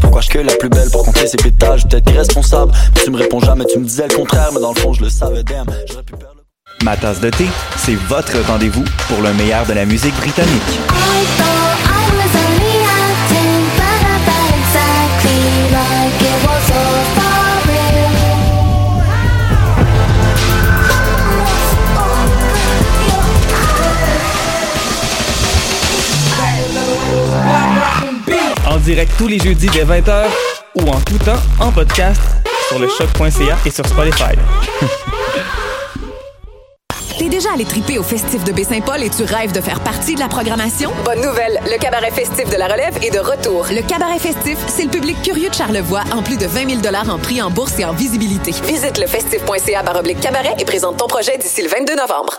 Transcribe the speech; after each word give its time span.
Pourquoi 0.00 0.20
je 0.20 0.28
cueille 0.28 0.44
la 0.44 0.54
plus 0.54 0.68
belle 0.68 0.90
pour 0.90 1.04
compter 1.04 1.26
ses 1.26 1.36
pétales? 1.36 1.78
Je 1.78 1.86
peut-être 1.86 2.10
irresponsable, 2.10 2.72
mais 2.94 3.02
tu 3.02 3.10
me 3.10 3.18
réponds 3.18 3.40
jamais, 3.40 3.64
tu 3.66 3.78
me 3.78 3.84
disais 3.84 4.06
le 4.08 4.14
contraire, 4.14 4.50
mais 4.52 4.60
dans 4.60 4.72
le 4.72 4.80
fond, 4.80 4.92
je 4.92 5.02
le 5.02 5.10
savais. 5.10 5.44
Ma 6.82 6.96
tasse 6.96 7.20
de 7.20 7.30
thé, 7.30 7.46
c'est 7.76 7.94
votre 7.94 8.36
rendez-vous 8.46 8.84
pour 9.08 9.20
le 9.20 9.32
meilleur 9.34 9.64
de 9.66 9.72
la 9.72 9.84
musique 9.86 10.14
britannique. 10.16 10.80
Direct 28.84 29.12
tous 29.16 29.28
les 29.28 29.38
jeudis 29.38 29.68
dès 29.68 29.84
20h 29.84 30.24
ou 30.74 30.82
en 30.88 31.00
tout 31.00 31.16
temps 31.18 31.40
en 31.58 31.72
podcast 31.72 32.20
sur 32.68 32.78
le 32.78 32.86
choc.ca 32.86 33.56
et 33.64 33.70
sur 33.70 33.86
Spotify. 33.86 34.34
T'es 37.18 37.28
déjà 37.28 37.52
allé 37.54 37.64
triper 37.64 37.96
au 37.96 38.02
festif 38.02 38.44
de 38.44 38.52
Baie-Saint-Paul 38.52 39.02
et 39.02 39.08
tu 39.08 39.22
rêves 39.22 39.52
de 39.52 39.60
faire 39.60 39.80
partie 39.80 40.16
de 40.16 40.20
la 40.20 40.28
programmation? 40.28 40.90
Bonne 41.04 41.22
nouvelle! 41.22 41.60
Le 41.64 41.78
cabaret 41.78 42.10
festif 42.10 42.50
de 42.50 42.56
la 42.56 42.66
relève 42.66 42.98
est 43.02 43.10
de 43.10 43.20
retour. 43.20 43.66
Le 43.70 43.80
cabaret 43.80 44.18
festif, 44.18 44.58
c'est 44.66 44.84
le 44.84 44.90
public 44.90 45.16
curieux 45.22 45.48
de 45.48 45.54
Charlevoix 45.54 46.02
en 46.12 46.22
plus 46.22 46.36
de 46.36 46.46
20 46.46 46.82
000 46.82 46.94
en 47.08 47.18
prix 47.18 47.40
en 47.40 47.50
bourse 47.50 47.78
et 47.78 47.84
en 47.86 47.92
visibilité. 47.92 48.50
Visite 48.66 48.98
le 48.98 49.06
festif.ca 49.06 49.82
baroblique 49.82 50.20
cabaret 50.20 50.56
et 50.58 50.64
présente 50.64 50.98
ton 50.98 51.06
projet 51.06 51.38
d'ici 51.38 51.62
le 51.62 51.68
22 51.68 51.94
novembre. 51.96 52.38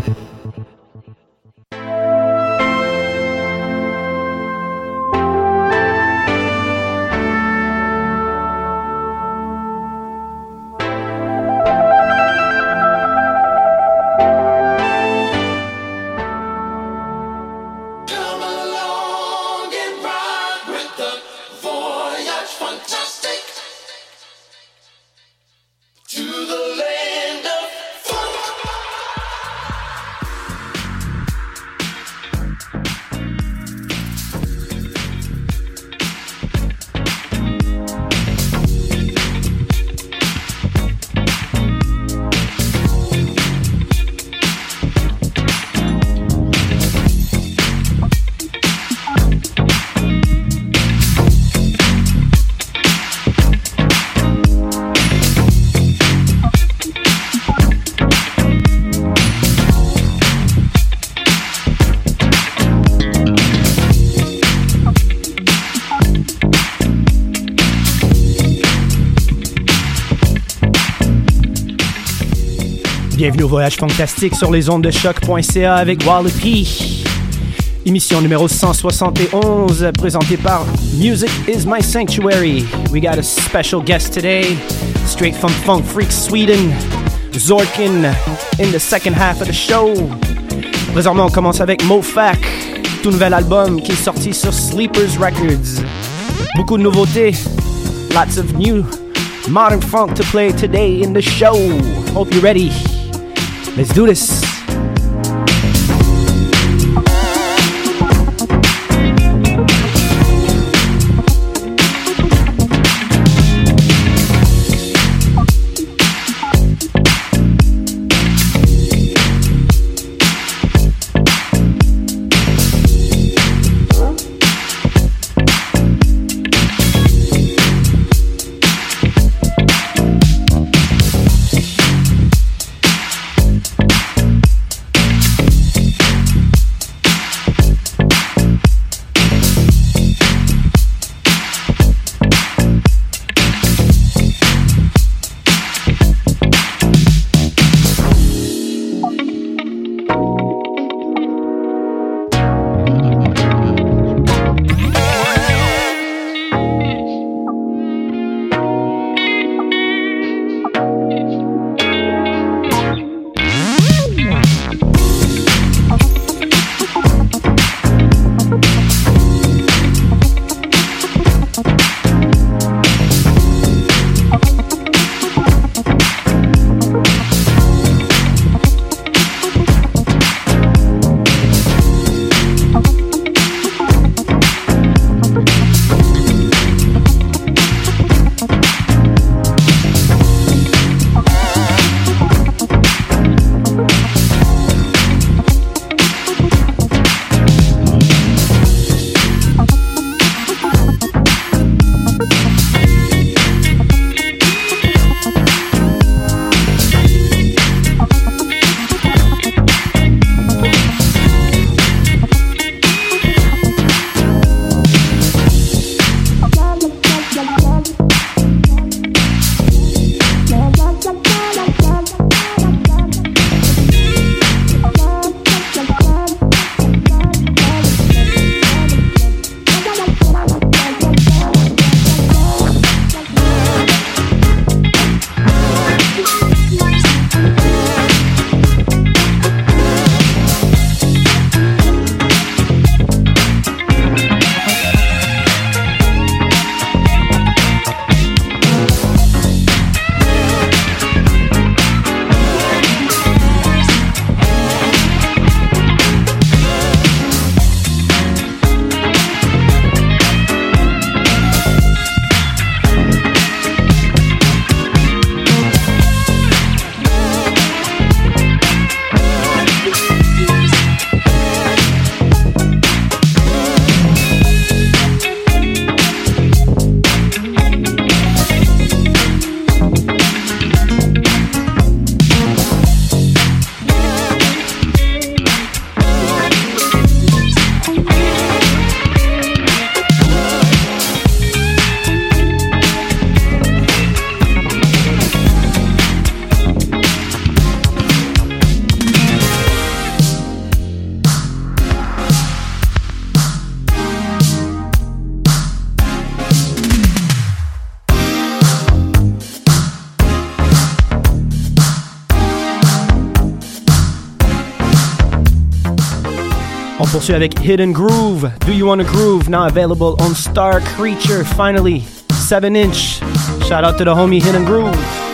Voyage 73.51 73.75
Fantastique 73.75 74.33
sur 74.33 74.49
les 74.49 74.69
ondes 74.69 74.81
de 74.81 74.91
choc.ca 74.91 75.75
avec 75.75 76.07
Wallopy. 76.07 77.03
Émission 77.85 78.21
numéro 78.21 78.47
171 78.47 79.91
présentée 79.97 80.37
par 80.37 80.65
Music 80.93 81.29
is 81.49 81.65
My 81.67 81.83
Sanctuary. 81.83 82.63
We 82.93 83.01
got 83.01 83.19
a 83.19 83.21
special 83.21 83.83
guest 83.83 84.13
today, 84.13 84.55
straight 85.05 85.35
from 85.35 85.49
Funk 85.49 85.83
Freak 85.83 86.13
Sweden, 86.13 86.71
Zorkin, 87.33 88.05
in 88.57 88.71
the 88.71 88.79
second 88.79 89.15
half 89.15 89.41
of 89.41 89.47
the 89.47 89.53
show. 89.53 89.95
Présentement, 90.93 91.25
on 91.25 91.31
commence 91.31 91.59
avec 91.59 91.83
Mofak, 91.83 92.39
tout 93.03 93.11
nouvel 93.11 93.33
album 93.33 93.81
qui 93.81 93.91
est 93.91 94.01
sorti 94.01 94.33
sur 94.33 94.53
Sleepers 94.53 95.19
Records. 95.19 95.83
Beaucoup 96.55 96.77
de 96.77 96.83
nouveautés, 96.83 97.33
lots 98.13 98.39
of 98.39 98.53
new 98.53 98.85
modern 99.49 99.81
funk 99.81 100.13
to 100.13 100.23
play 100.31 100.53
today 100.53 101.03
in 101.03 101.11
the 101.11 101.21
show. 101.21 101.57
Hope 102.15 102.33
you're 102.33 102.41
ready. 102.41 102.71
Let's 103.77 103.93
do 103.93 104.05
this. 104.05 104.50
poursuit 317.11 317.35
avec 317.35 317.53
Hidden 317.65 317.91
Groove. 317.91 318.49
Do 318.65 318.71
You 318.71 318.87
Wanna 318.87 319.03
Groove? 319.03 319.49
Now 319.49 319.67
available 319.67 320.15
on 320.21 320.33
Star 320.33 320.79
Creature. 320.95 321.43
Finally, 321.43 322.03
7 322.31 322.75
inch. 322.75 323.19
Shout 323.67 323.83
out 323.83 323.97
to 323.97 324.05
the 324.05 324.13
homie 324.13 324.41
Hidden 324.41 324.65
Groove. 324.65 325.30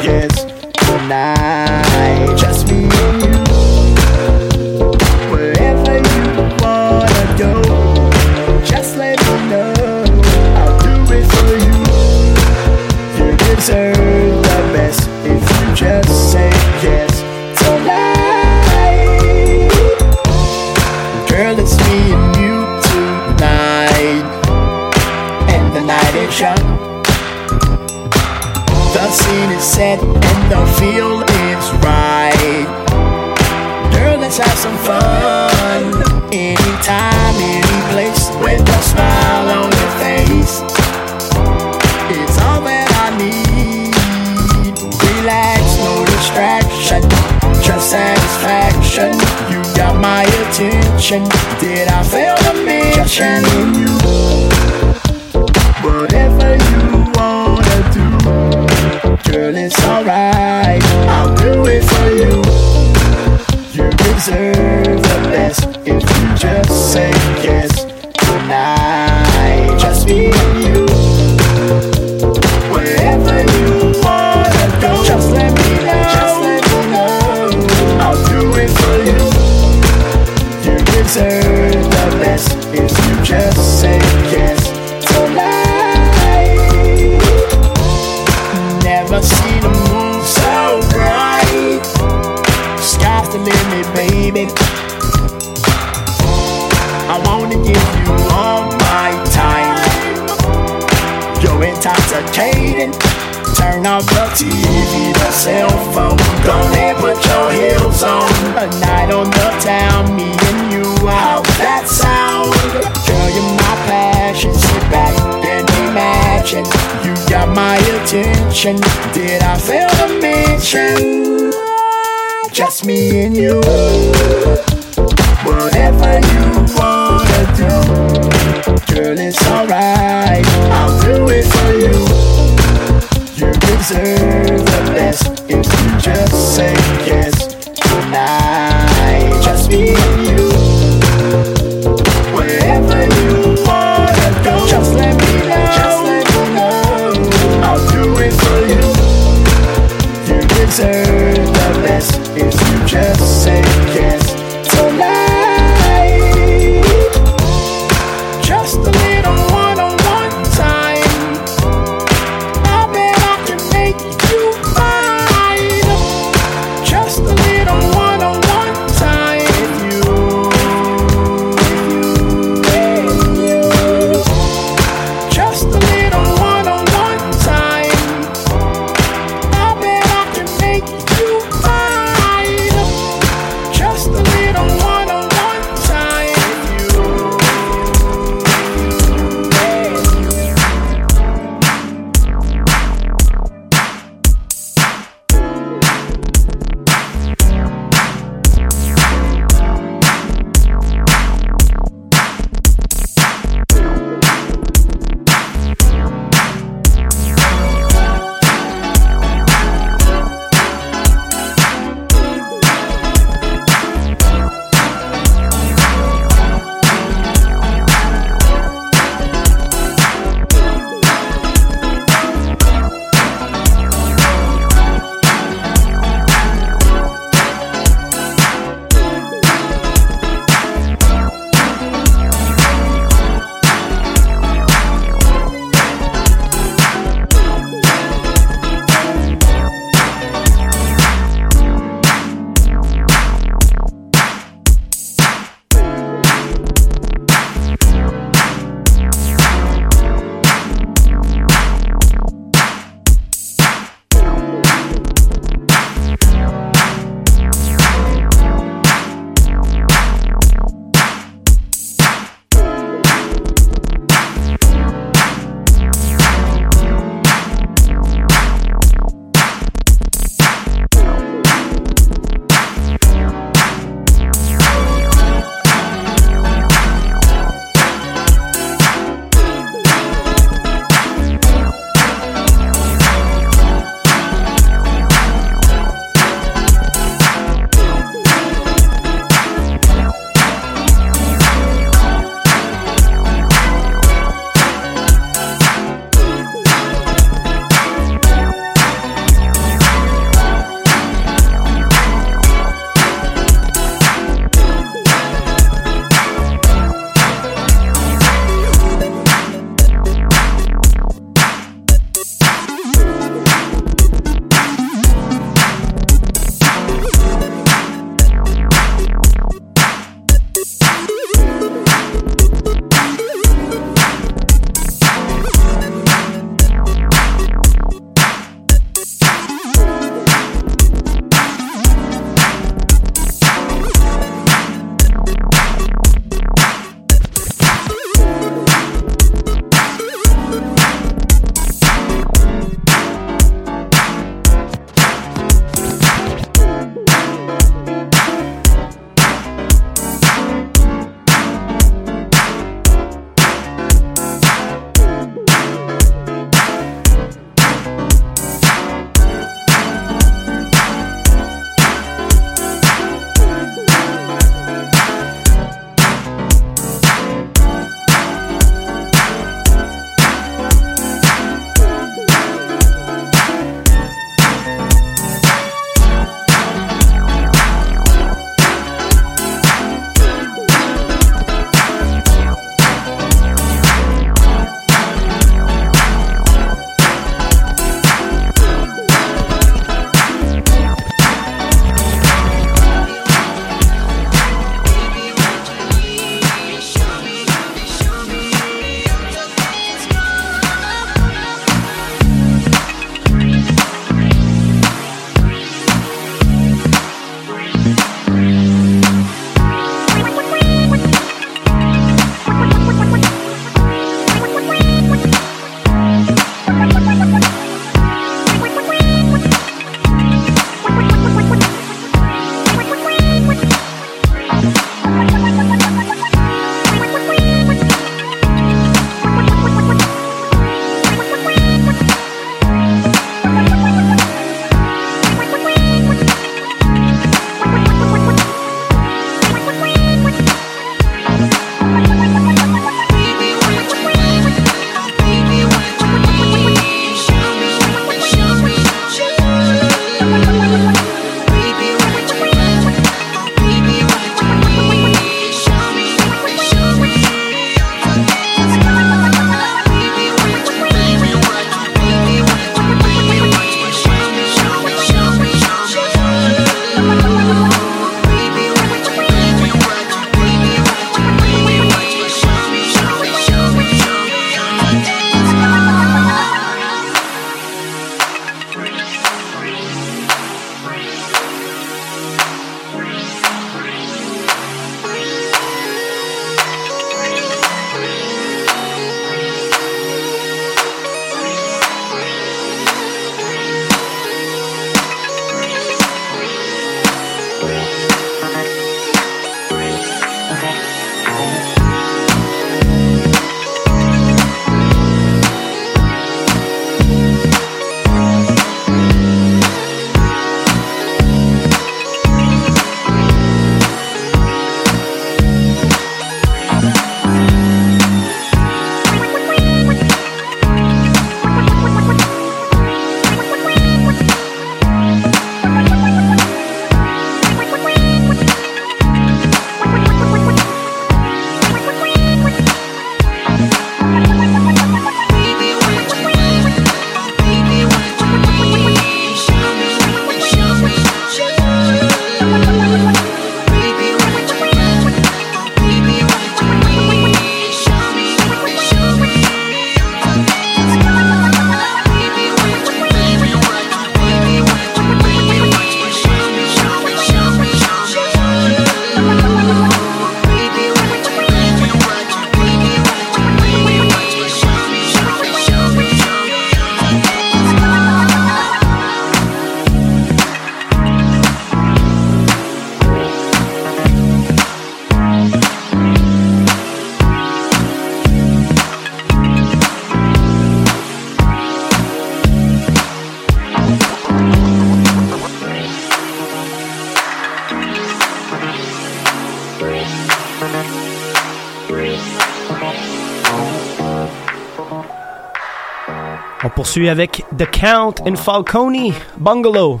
Poursuit 596.98 597.08
avec 597.08 597.44
The 597.56 597.66
Count 597.70 598.14
and 598.26 598.36
Falcone, 598.36 599.12
Bungalow. 599.38 600.00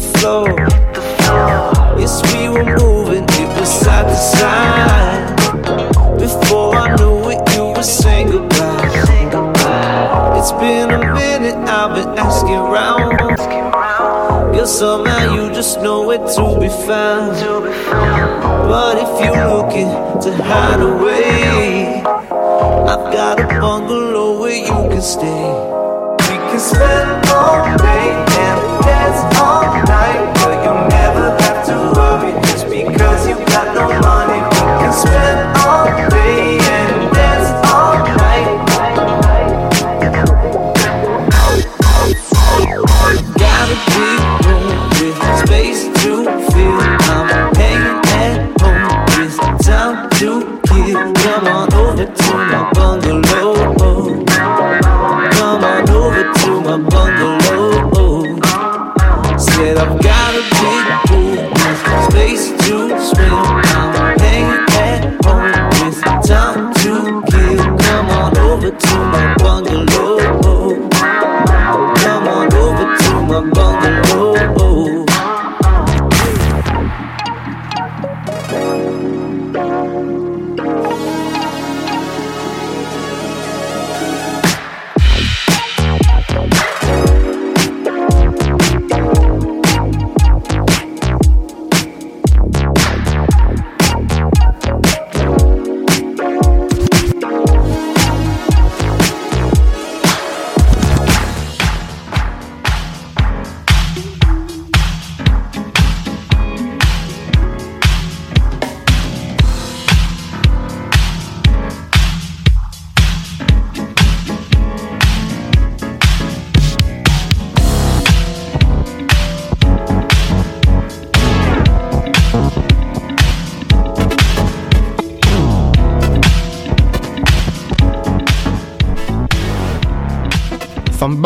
Floor. 0.00 0.48
Yes, 1.98 2.22
we 2.32 2.48
were 2.48 2.64
moving, 2.64 3.24
it 3.24 3.60
was 3.60 3.68
side 3.68 4.08
to 4.08 4.16
side. 4.16 5.36
Before 6.18 6.74
I 6.74 6.96
knew 6.96 7.30
it, 7.30 7.40
you 7.54 7.64
were 7.76 7.82
saying 7.82 8.30
goodbye. 8.30 8.68
It's 10.38 10.52
been 10.52 10.90
a 10.90 10.98
minute, 11.14 11.56
I've 11.68 11.94
been 11.94 12.18
asking 12.18 12.56
round. 12.56 13.36
Guess 14.54 14.78
somehow 14.78 15.34
you 15.34 15.52
just 15.52 15.80
know 15.80 16.06
where 16.06 16.18
to 16.18 16.60
be 16.60 16.68
found. 16.68 17.36
But 18.70 18.96
if 18.98 19.24
you're 19.24 19.46
looking 19.54 19.90
to 20.22 20.30
hide 20.42 20.80
away, 20.80 22.02
I've 22.02 23.12
got 23.12 23.38
a 23.40 23.46
bungalow 23.60 24.40
where 24.40 24.56
you 24.56 24.88
can 24.88 25.02
stay. 25.02 25.46
We 26.28 26.36
can 26.48 26.58
spend 26.58 27.28
all 27.28 27.76
day 27.76 28.24
spend 34.92 35.49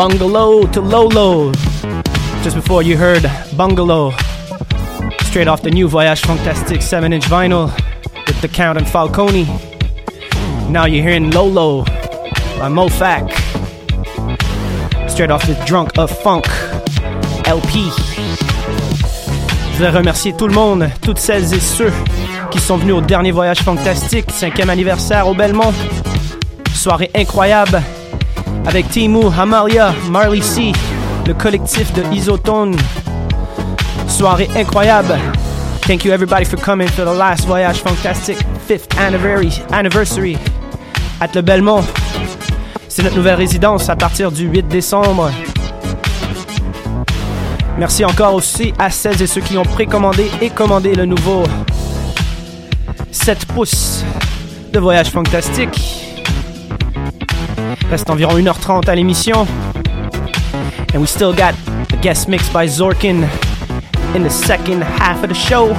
Bungalow 0.07 0.67
to 0.67 0.81
Lolo. 0.81 1.51
Just 2.43 2.55
before 2.55 2.83
you 2.83 2.95
heard 2.95 3.23
Bungalow. 3.57 4.11
Straight 5.21 5.47
off 5.47 5.63
the 5.63 5.71
new 5.71 5.87
Voyage 5.87 6.21
Fantastic 6.21 6.83
7 6.83 7.11
inch 7.11 7.25
vinyl 7.25 7.75
with 8.27 8.39
The 8.39 8.47
Count 8.47 8.77
and 8.77 8.87
Falcone. 8.87 9.47
Now 10.69 10.85
you're 10.85 11.01
hearing 11.01 11.31
Lolo 11.31 11.85
by 12.59 12.69
Mofac. 12.69 13.31
Straight 15.09 15.31
off 15.31 15.43
the 15.47 15.55
Drunk 15.65 15.97
of 15.97 16.11
Funk 16.21 16.45
LP. 17.47 17.89
Je 19.71 19.77
voudrais 19.77 19.97
remercier 19.97 20.33
tout 20.33 20.47
le 20.47 20.53
monde, 20.53 20.87
toutes 21.01 21.17
celles 21.17 21.51
et 21.51 21.59
ceux 21.59 21.91
qui 22.51 22.59
sont 22.59 22.77
venus 22.77 22.93
au 22.93 23.01
dernier 23.01 23.31
Voyage 23.31 23.61
Fantastique, 23.61 24.27
5e 24.29 24.69
anniversaire 24.69 25.27
au 25.27 25.33
Belmont. 25.33 25.73
Soirée 26.75 27.09
incroyable 27.15 27.81
avec 28.67 28.89
Timu, 28.89 29.27
Amalia, 29.37 29.93
Marley 30.09 30.41
C, 30.41 30.71
le 31.25 31.33
collectif 31.33 31.93
de 31.93 32.03
Isotone. 32.13 32.75
Soirée 34.07 34.49
incroyable. 34.55 35.17
Thank 35.81 36.05
you 36.05 36.11
everybody 36.11 36.45
for 36.45 36.57
coming 36.57 36.87
to 36.89 37.03
the 37.03 37.13
last 37.17 37.45
Voyage 37.45 37.81
Fantastic 37.81 38.37
5th 38.67 38.97
anniversary, 38.97 39.61
anniversary 39.71 40.37
at 41.19 41.35
le 41.35 41.41
Belmont. 41.41 41.83
C'est 42.87 43.03
notre 43.03 43.17
nouvelle 43.17 43.35
résidence 43.35 43.89
à 43.89 43.95
partir 43.95 44.31
du 44.31 44.47
8 44.47 44.67
décembre. 44.67 45.29
Merci 47.77 48.05
encore 48.05 48.33
aussi 48.35 48.73
à 48.79 48.89
celles 48.89 49.21
et 49.21 49.27
ceux 49.27 49.41
qui 49.41 49.57
ont 49.57 49.63
précommandé 49.63 50.31
et 50.41 50.49
commandé 50.49 50.95
le 50.95 51.05
nouveau 51.05 51.43
7 53.11 53.45
pouces 53.47 54.03
de 54.71 54.79
Voyage 54.79 55.09
Fantastique. 55.09 55.94
Reste 57.89 58.09
environ 58.09 58.37
1h30 58.37 58.89
à 58.89 58.95
l'émission. 58.95 59.47
And 60.93 60.99
we 60.99 61.07
still 61.07 61.33
got 61.33 61.53
a 61.91 61.97
guest 62.01 62.27
mix 62.27 62.49
by 62.49 62.67
Zorkin 62.67 63.27
in 64.15 64.23
the 64.23 64.29
second 64.29 64.81
half 64.81 65.23
of 65.23 65.29
the 65.29 65.35
show. 65.35 65.75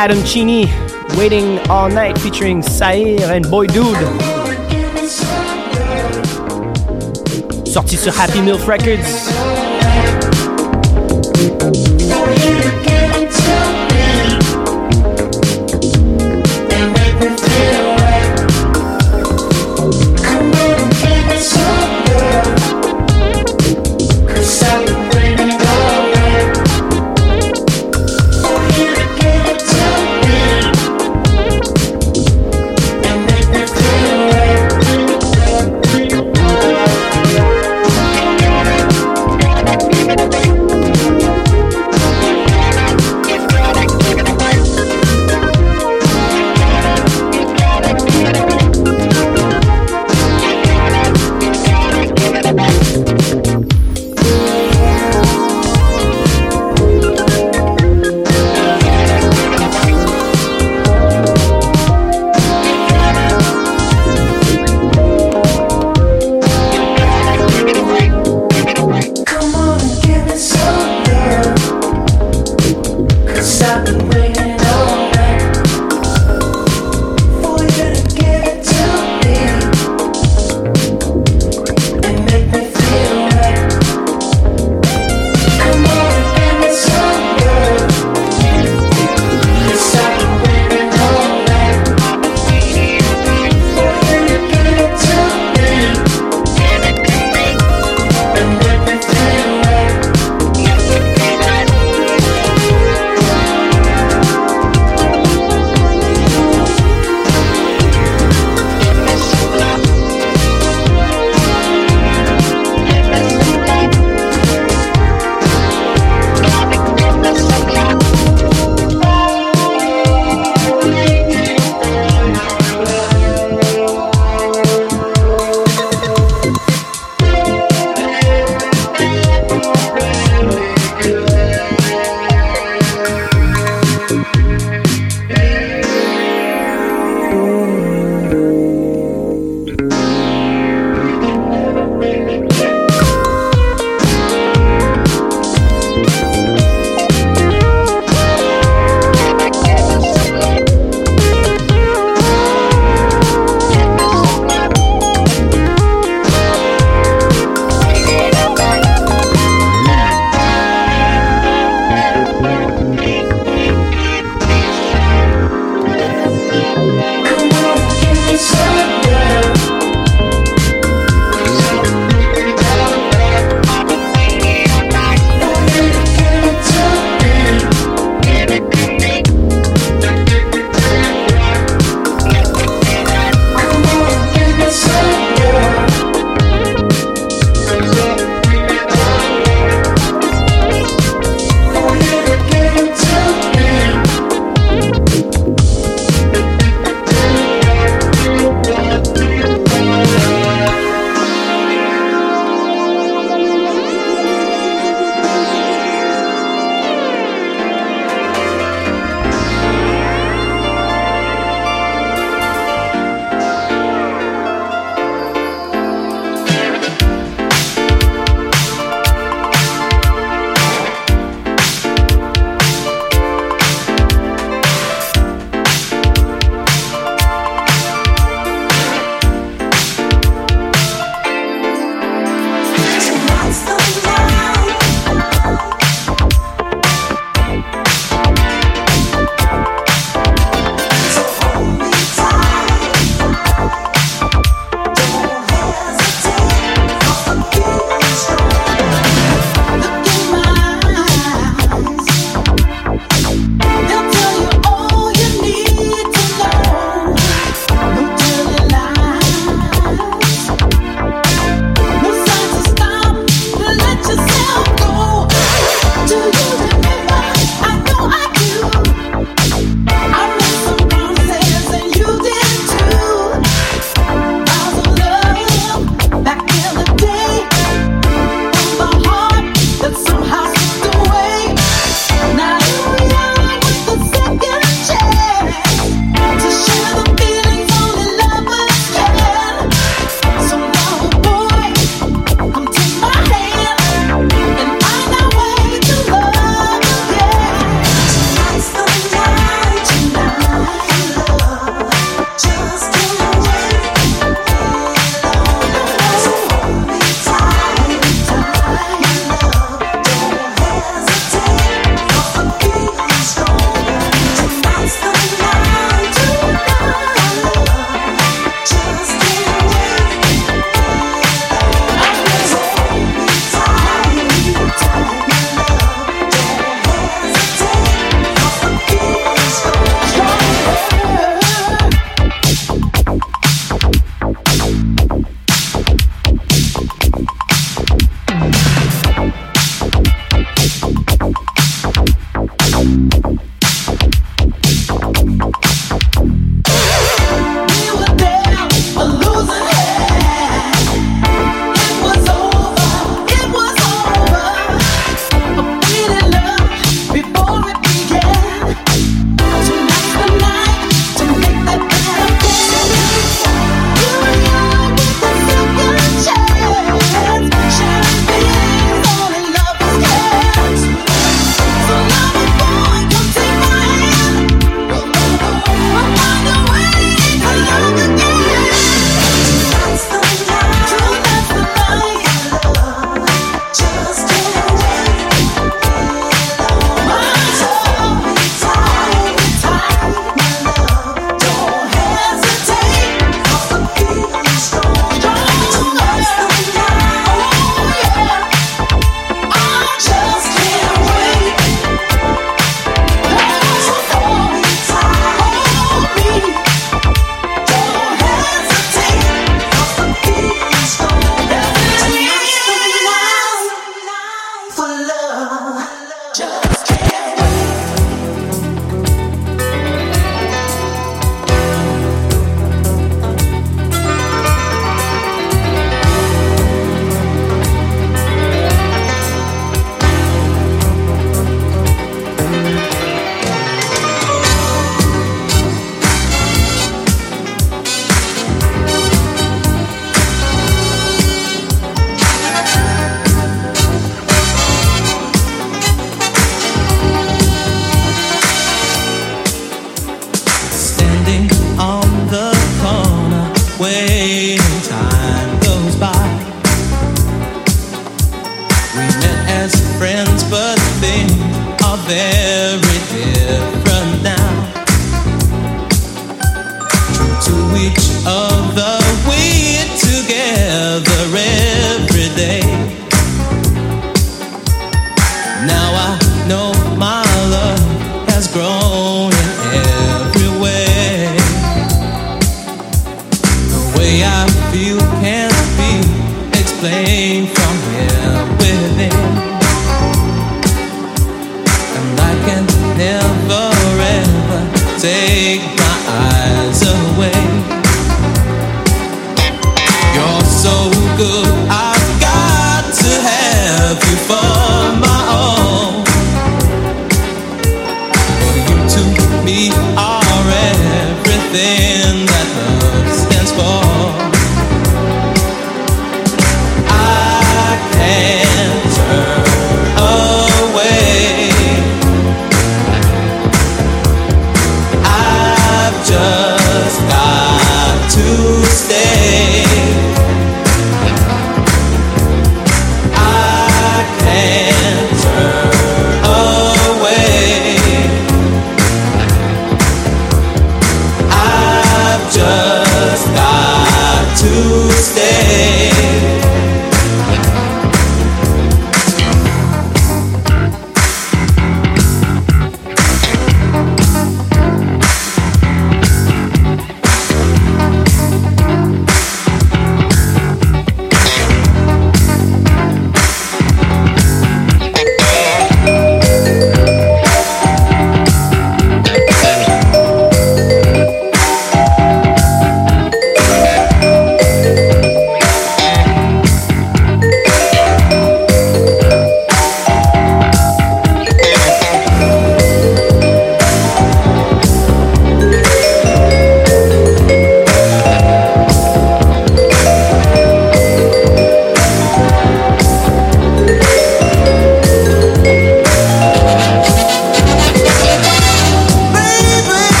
Adam 0.00 0.24
Chini, 0.24 0.64
Waiting 1.18 1.58
All 1.68 1.90
Night 1.90 2.18
featuring 2.20 2.62
Saïr 2.62 3.20
and 3.28 3.50
Boy 3.50 3.66
Dude. 3.66 3.98
Sorti 7.66 7.98
sur 7.98 8.10
Happy 8.10 8.40
Milk 8.40 8.66
Records. 8.66 9.39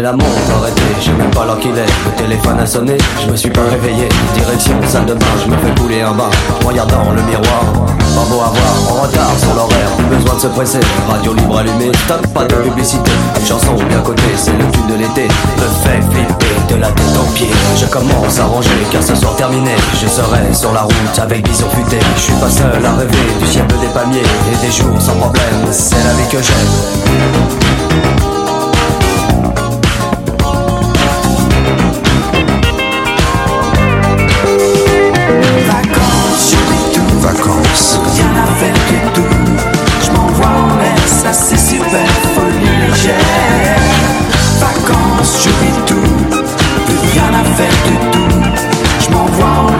J'ai 0.00 0.04
la 0.04 0.12
montre 0.12 0.56
arrêtée, 0.56 0.80
je 0.98 1.04
sais 1.04 1.12
même 1.12 1.30
pas 1.30 1.44
l'heure 1.44 1.58
qu'il 1.58 1.76
est. 1.76 1.92
Le 2.06 2.12
téléphone 2.16 2.58
a 2.58 2.64
sonné, 2.64 2.96
je 3.22 3.30
me 3.30 3.36
suis 3.36 3.50
pas 3.50 3.60
réveillé. 3.70 4.08
Direction 4.32 4.72
salle 4.88 5.04
de 5.04 5.12
bain, 5.12 5.26
je 5.44 5.50
me 5.50 5.56
fais 5.58 5.78
couler 5.78 6.00
un 6.00 6.12
bain. 6.12 6.30
Dans 6.62 7.12
le 7.12 7.20
miroir, 7.20 7.60
pas 8.16 8.24
beau 8.30 8.40
à 8.40 8.48
voir, 8.48 8.74
en 8.88 9.02
retard 9.02 9.28
sur 9.38 9.52
l'horaire. 9.52 9.90
Besoin 10.08 10.36
de 10.36 10.40
se 10.40 10.46
presser, 10.46 10.80
radio 11.06 11.34
libre 11.34 11.58
allumée, 11.58 11.92
stop, 12.06 12.26
pas 12.28 12.44
de 12.44 12.54
publicité. 12.54 13.10
Une 13.38 13.46
chanson 13.46 13.74
bien 13.74 14.00
cotée, 14.00 14.22
c'est 14.38 14.52
le 14.52 14.64
tube 14.72 14.86
de 14.86 14.94
l'été. 14.94 15.28
Me 15.58 15.68
fait 15.84 16.00
flipper 16.00 16.74
de 16.74 16.80
la 16.80 16.88
tête 16.88 17.16
aux 17.20 17.30
pieds. 17.34 17.50
Je 17.76 17.84
commence 17.84 18.38
à 18.38 18.46
ranger 18.46 18.70
car 18.90 19.02
ce 19.02 19.14
soir 19.14 19.36
terminé. 19.36 19.74
Je 20.00 20.08
serai 20.08 20.54
sur 20.54 20.72
la 20.72 20.80
route 20.80 21.18
avec 21.20 21.46
bison 21.46 21.68
futé. 21.76 21.98
Je 22.16 22.22
suis 22.22 22.40
pas 22.40 22.48
seul 22.48 22.82
à 22.86 22.92
rêver 22.96 23.18
du 23.38 23.46
ciel 23.46 23.66
des 23.66 23.88
palmiers 23.88 24.22
et 24.22 24.56
des 24.64 24.72
jours 24.72 24.98
sans 24.98 25.16
problème. 25.16 25.68
C'est 25.70 26.02
la 26.02 26.14
vie 26.14 26.28
que 26.30 26.38
j'aime. 26.42 28.29
Vacances. 37.20 37.98
Rien 38.14 38.32
à 38.42 38.46
faire 38.58 38.72
du 38.88 38.98
tout. 39.14 39.36
Je 40.02 40.10
m'envoie 40.12 40.46
en 40.46 40.76
l'air, 40.78 41.06
ça 41.06 41.32
c'est 41.32 41.58
super. 41.58 42.08
Folie 42.34 42.86
légère. 42.86 43.80
Vacances, 44.58 45.44
j'oublie 45.44 45.78
tout. 45.86 46.10
Plus 46.86 46.98
rien 47.12 47.30
à 47.34 47.44
faire 47.56 47.76
du 47.86 47.96
tout. 48.10 48.34
Je 49.00 49.08
m'envoie 49.10 49.46
en 49.46 49.68
l'air, 49.78 49.79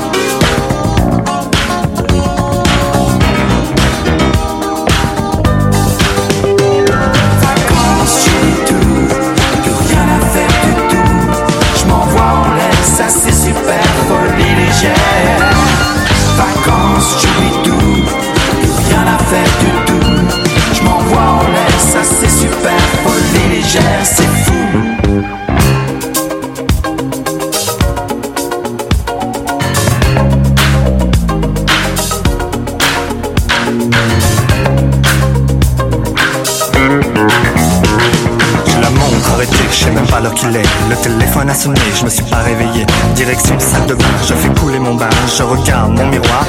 Je 41.63 42.05
me 42.05 42.09
suis 42.09 42.23
pas 42.23 42.37
réveillé. 42.37 42.85
Direction 43.15 43.59
salle 43.59 43.85
de 43.85 43.93
bain, 43.93 44.05
je 44.27 44.33
fais 44.33 44.49
couler 44.59 44.79
mon 44.79 44.95
bain, 44.95 45.09
je 45.37 45.43
regarde 45.43 45.91
mon 45.91 46.07
miroir. 46.07 46.45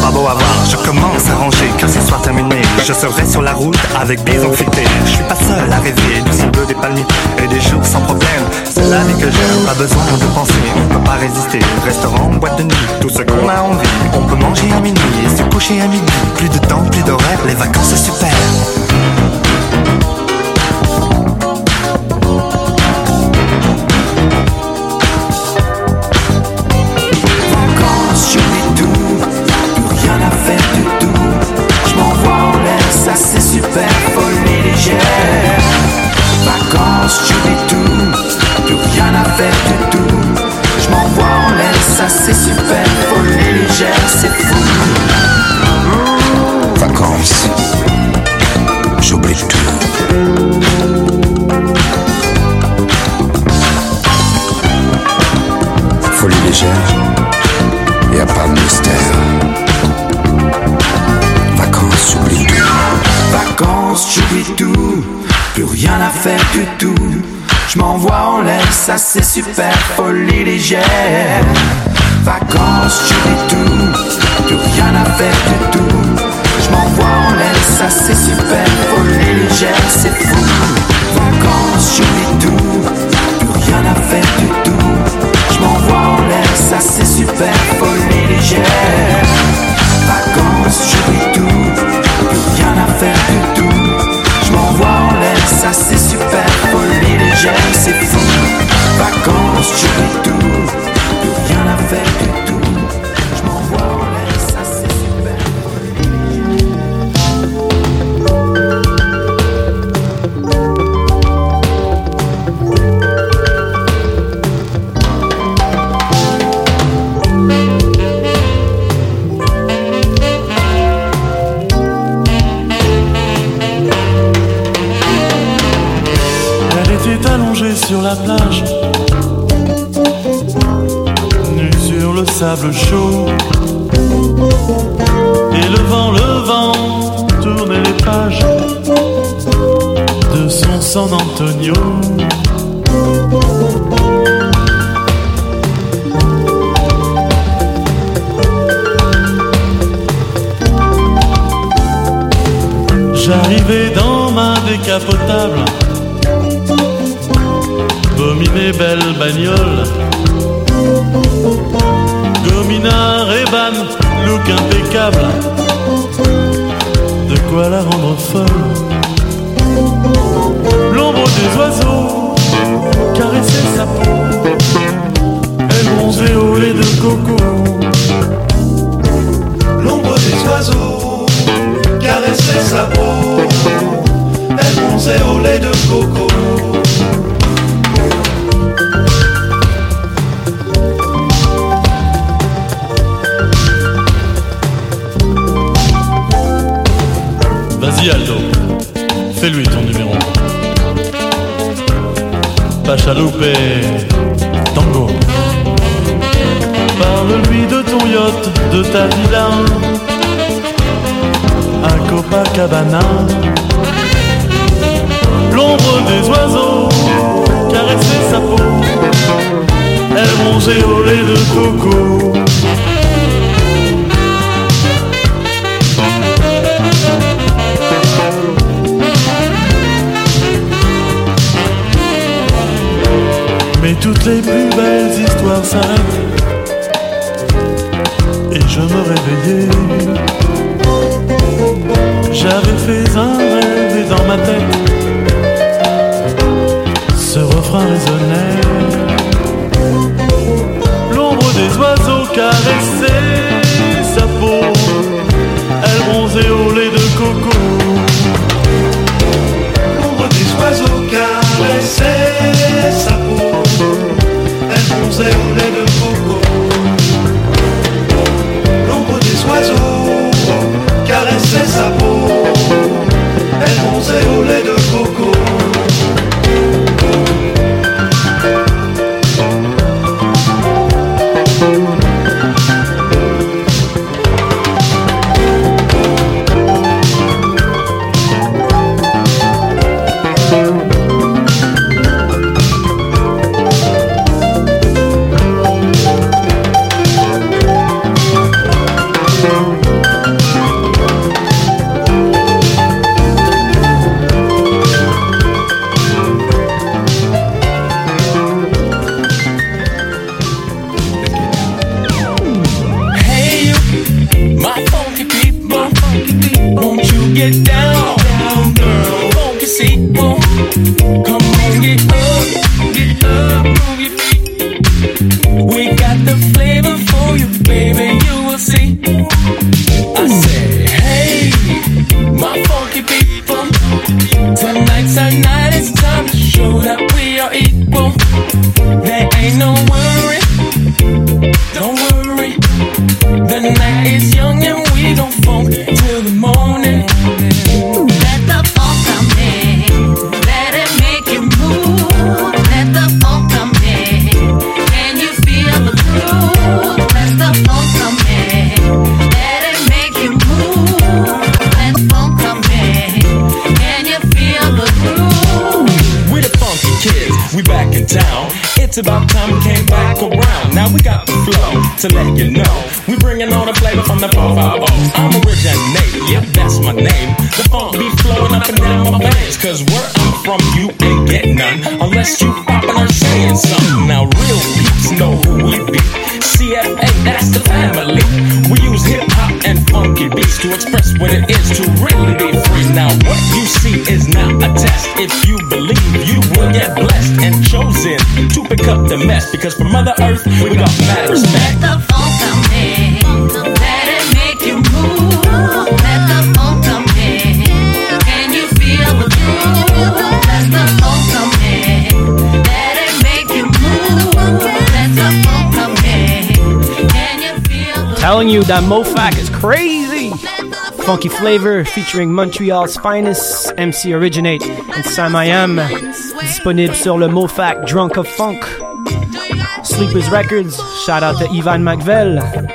Pas 0.00 0.10
beau 0.10 0.26
à 0.26 0.34
voir, 0.34 0.64
je 0.68 0.76
commence 0.76 1.28
à 1.30 1.34
ranger 1.36 1.70
car 1.78 1.88
ce 1.88 2.00
soir 2.00 2.22
terminé. 2.22 2.62
Je 2.84 2.92
serai 2.92 3.26
sur 3.26 3.42
la 3.42 3.52
route 3.52 3.76
avec 4.00 4.22
bison 4.24 4.52
fêté. 4.52 4.84
Je 5.04 5.10
suis 5.10 5.24
pas 5.24 5.34
seul 5.34 5.70
à 5.70 5.80
rêver 5.80 6.22
du 6.24 6.32
ciel 6.32 6.50
bleu 6.50 6.64
des 6.66 6.74
palmiers 6.74 7.04
et 7.42 7.46
des 7.46 7.60
jours 7.60 7.84
sans 7.84 8.00
problème. 8.00 8.44
C'est 8.64 8.88
la 8.88 9.00
vie 9.00 9.14
que 9.14 9.30
j'aime, 9.30 9.64
pas 9.66 9.74
besoin 9.74 10.02
de 10.18 10.26
penser, 10.34 10.52
on 10.76 10.94
peut 10.94 11.04
pas 11.04 11.16
résister. 11.20 11.60
Restaurant, 11.84 12.30
boîte 12.40 12.56
de 12.56 12.62
nuit, 12.62 12.86
tout 13.00 13.10
ce 13.10 13.22
qu'on 13.22 13.48
a 13.48 13.60
envie. 13.60 13.88
On 14.14 14.22
peut 14.22 14.36
manger 14.36 14.72
à 14.74 14.80
minuit 14.80 15.00
et 15.24 15.36
se 15.36 15.42
coucher 15.44 15.80
à 15.82 15.88
midi. 15.88 16.12
Plus 16.36 16.48
de 16.48 16.58
temps, 16.58 16.84
plus 16.90 17.02
d'horaire, 17.02 17.40
les 17.46 17.54
vacances 17.54 17.92
c'est 17.94 18.12
super. 18.12 18.83
Je 67.74 67.80
m'envoie 67.80 68.36
en 68.36 68.42
l'air, 68.42 68.72
ça 68.72 68.96
c'est 68.96 69.24
super. 69.24 69.72
Folie 69.96 70.44
légère. 70.44 71.44
Vacances, 72.22 73.02
j'oublie 73.08 73.48
tout. 73.48 74.46
Plus 74.46 74.54
rien 74.54 74.94
à 74.94 75.04
faire 75.18 75.34
du 75.48 75.78
tout. 75.78 75.96
Je 76.62 76.70
m'envoie 76.70 77.04
en 77.04 77.34
l'air, 77.34 77.56
ça 77.76 77.90
c'est 77.90 78.14
super. 78.14 78.64
Folie 78.90 79.42
légère, 79.42 79.84
c'est 79.88 80.14
fou. 80.14 80.36
Vacances, 81.14 81.96
j'oublie 81.96 82.38
tout. 82.46 82.64
Plus 83.40 83.64
rien 83.66 83.82
à 83.90 83.94
faire 84.02 84.30
du 84.38 84.46
tout. 84.70 84.86
Je 85.52 85.58
m'envoie 85.58 86.06
en 86.16 86.28
l'air, 86.28 86.50
ça 86.54 86.78
c'est 86.78 87.06
super. 87.06 87.54
Folie 87.80 88.36
légère. 88.36 89.26
Vacances, 90.06 90.92
j'oublie 90.92 91.32
tout. 91.34 92.28
Plus 92.28 92.38
rien 92.54 92.74
à 92.86 92.92
faire 93.00 93.20
du 93.28 93.60
tout. 93.60 93.76
Je 94.46 94.52
m'envoie 94.52 94.86
en 94.86 95.18
l'air, 95.18 95.48
ça 95.48 95.72
c'est 95.72 95.98
super. 95.98 96.46
Folie 96.70 97.00
légère, 97.00 97.23
c'est 97.84 97.92
fou. 97.92 98.18
Vacances, 98.98 99.72
j'oublie 99.78 100.22
tout. 100.22 100.72
Plus 101.20 101.54
rien 101.54 101.66
à 101.66 101.76
faire 101.88 102.43
le 132.64 132.72
sable 132.72 133.03
de 265.24 265.36
un 265.36 265.73
dude, 418.64 418.68
that 418.68 418.84
mofac 418.84 419.38
is 419.38 419.50
crazy. 419.50 420.30
Funky 421.04 421.28
Flavor 421.28 421.84
featuring 421.84 422.32
Montreal's 422.32 422.96
finest 422.96 423.72
MC 423.76 424.12
Originate 424.12 424.62
and 424.62 425.04
Sam 425.04 425.36
I 425.36 425.46
Am. 425.46 425.76
Disponible 426.40 426.94
sur 426.94 427.18
le 427.18 427.28
mofac 427.28 427.86
Drunk 427.86 428.16
of 428.16 428.28
Funk. 428.28 428.64
Sleepers 429.84 430.30
Records, 430.30 430.76
shout 431.04 431.22
out 431.22 431.38
to 431.38 431.48
Ivan 431.48 431.82
McVell. 431.82 432.73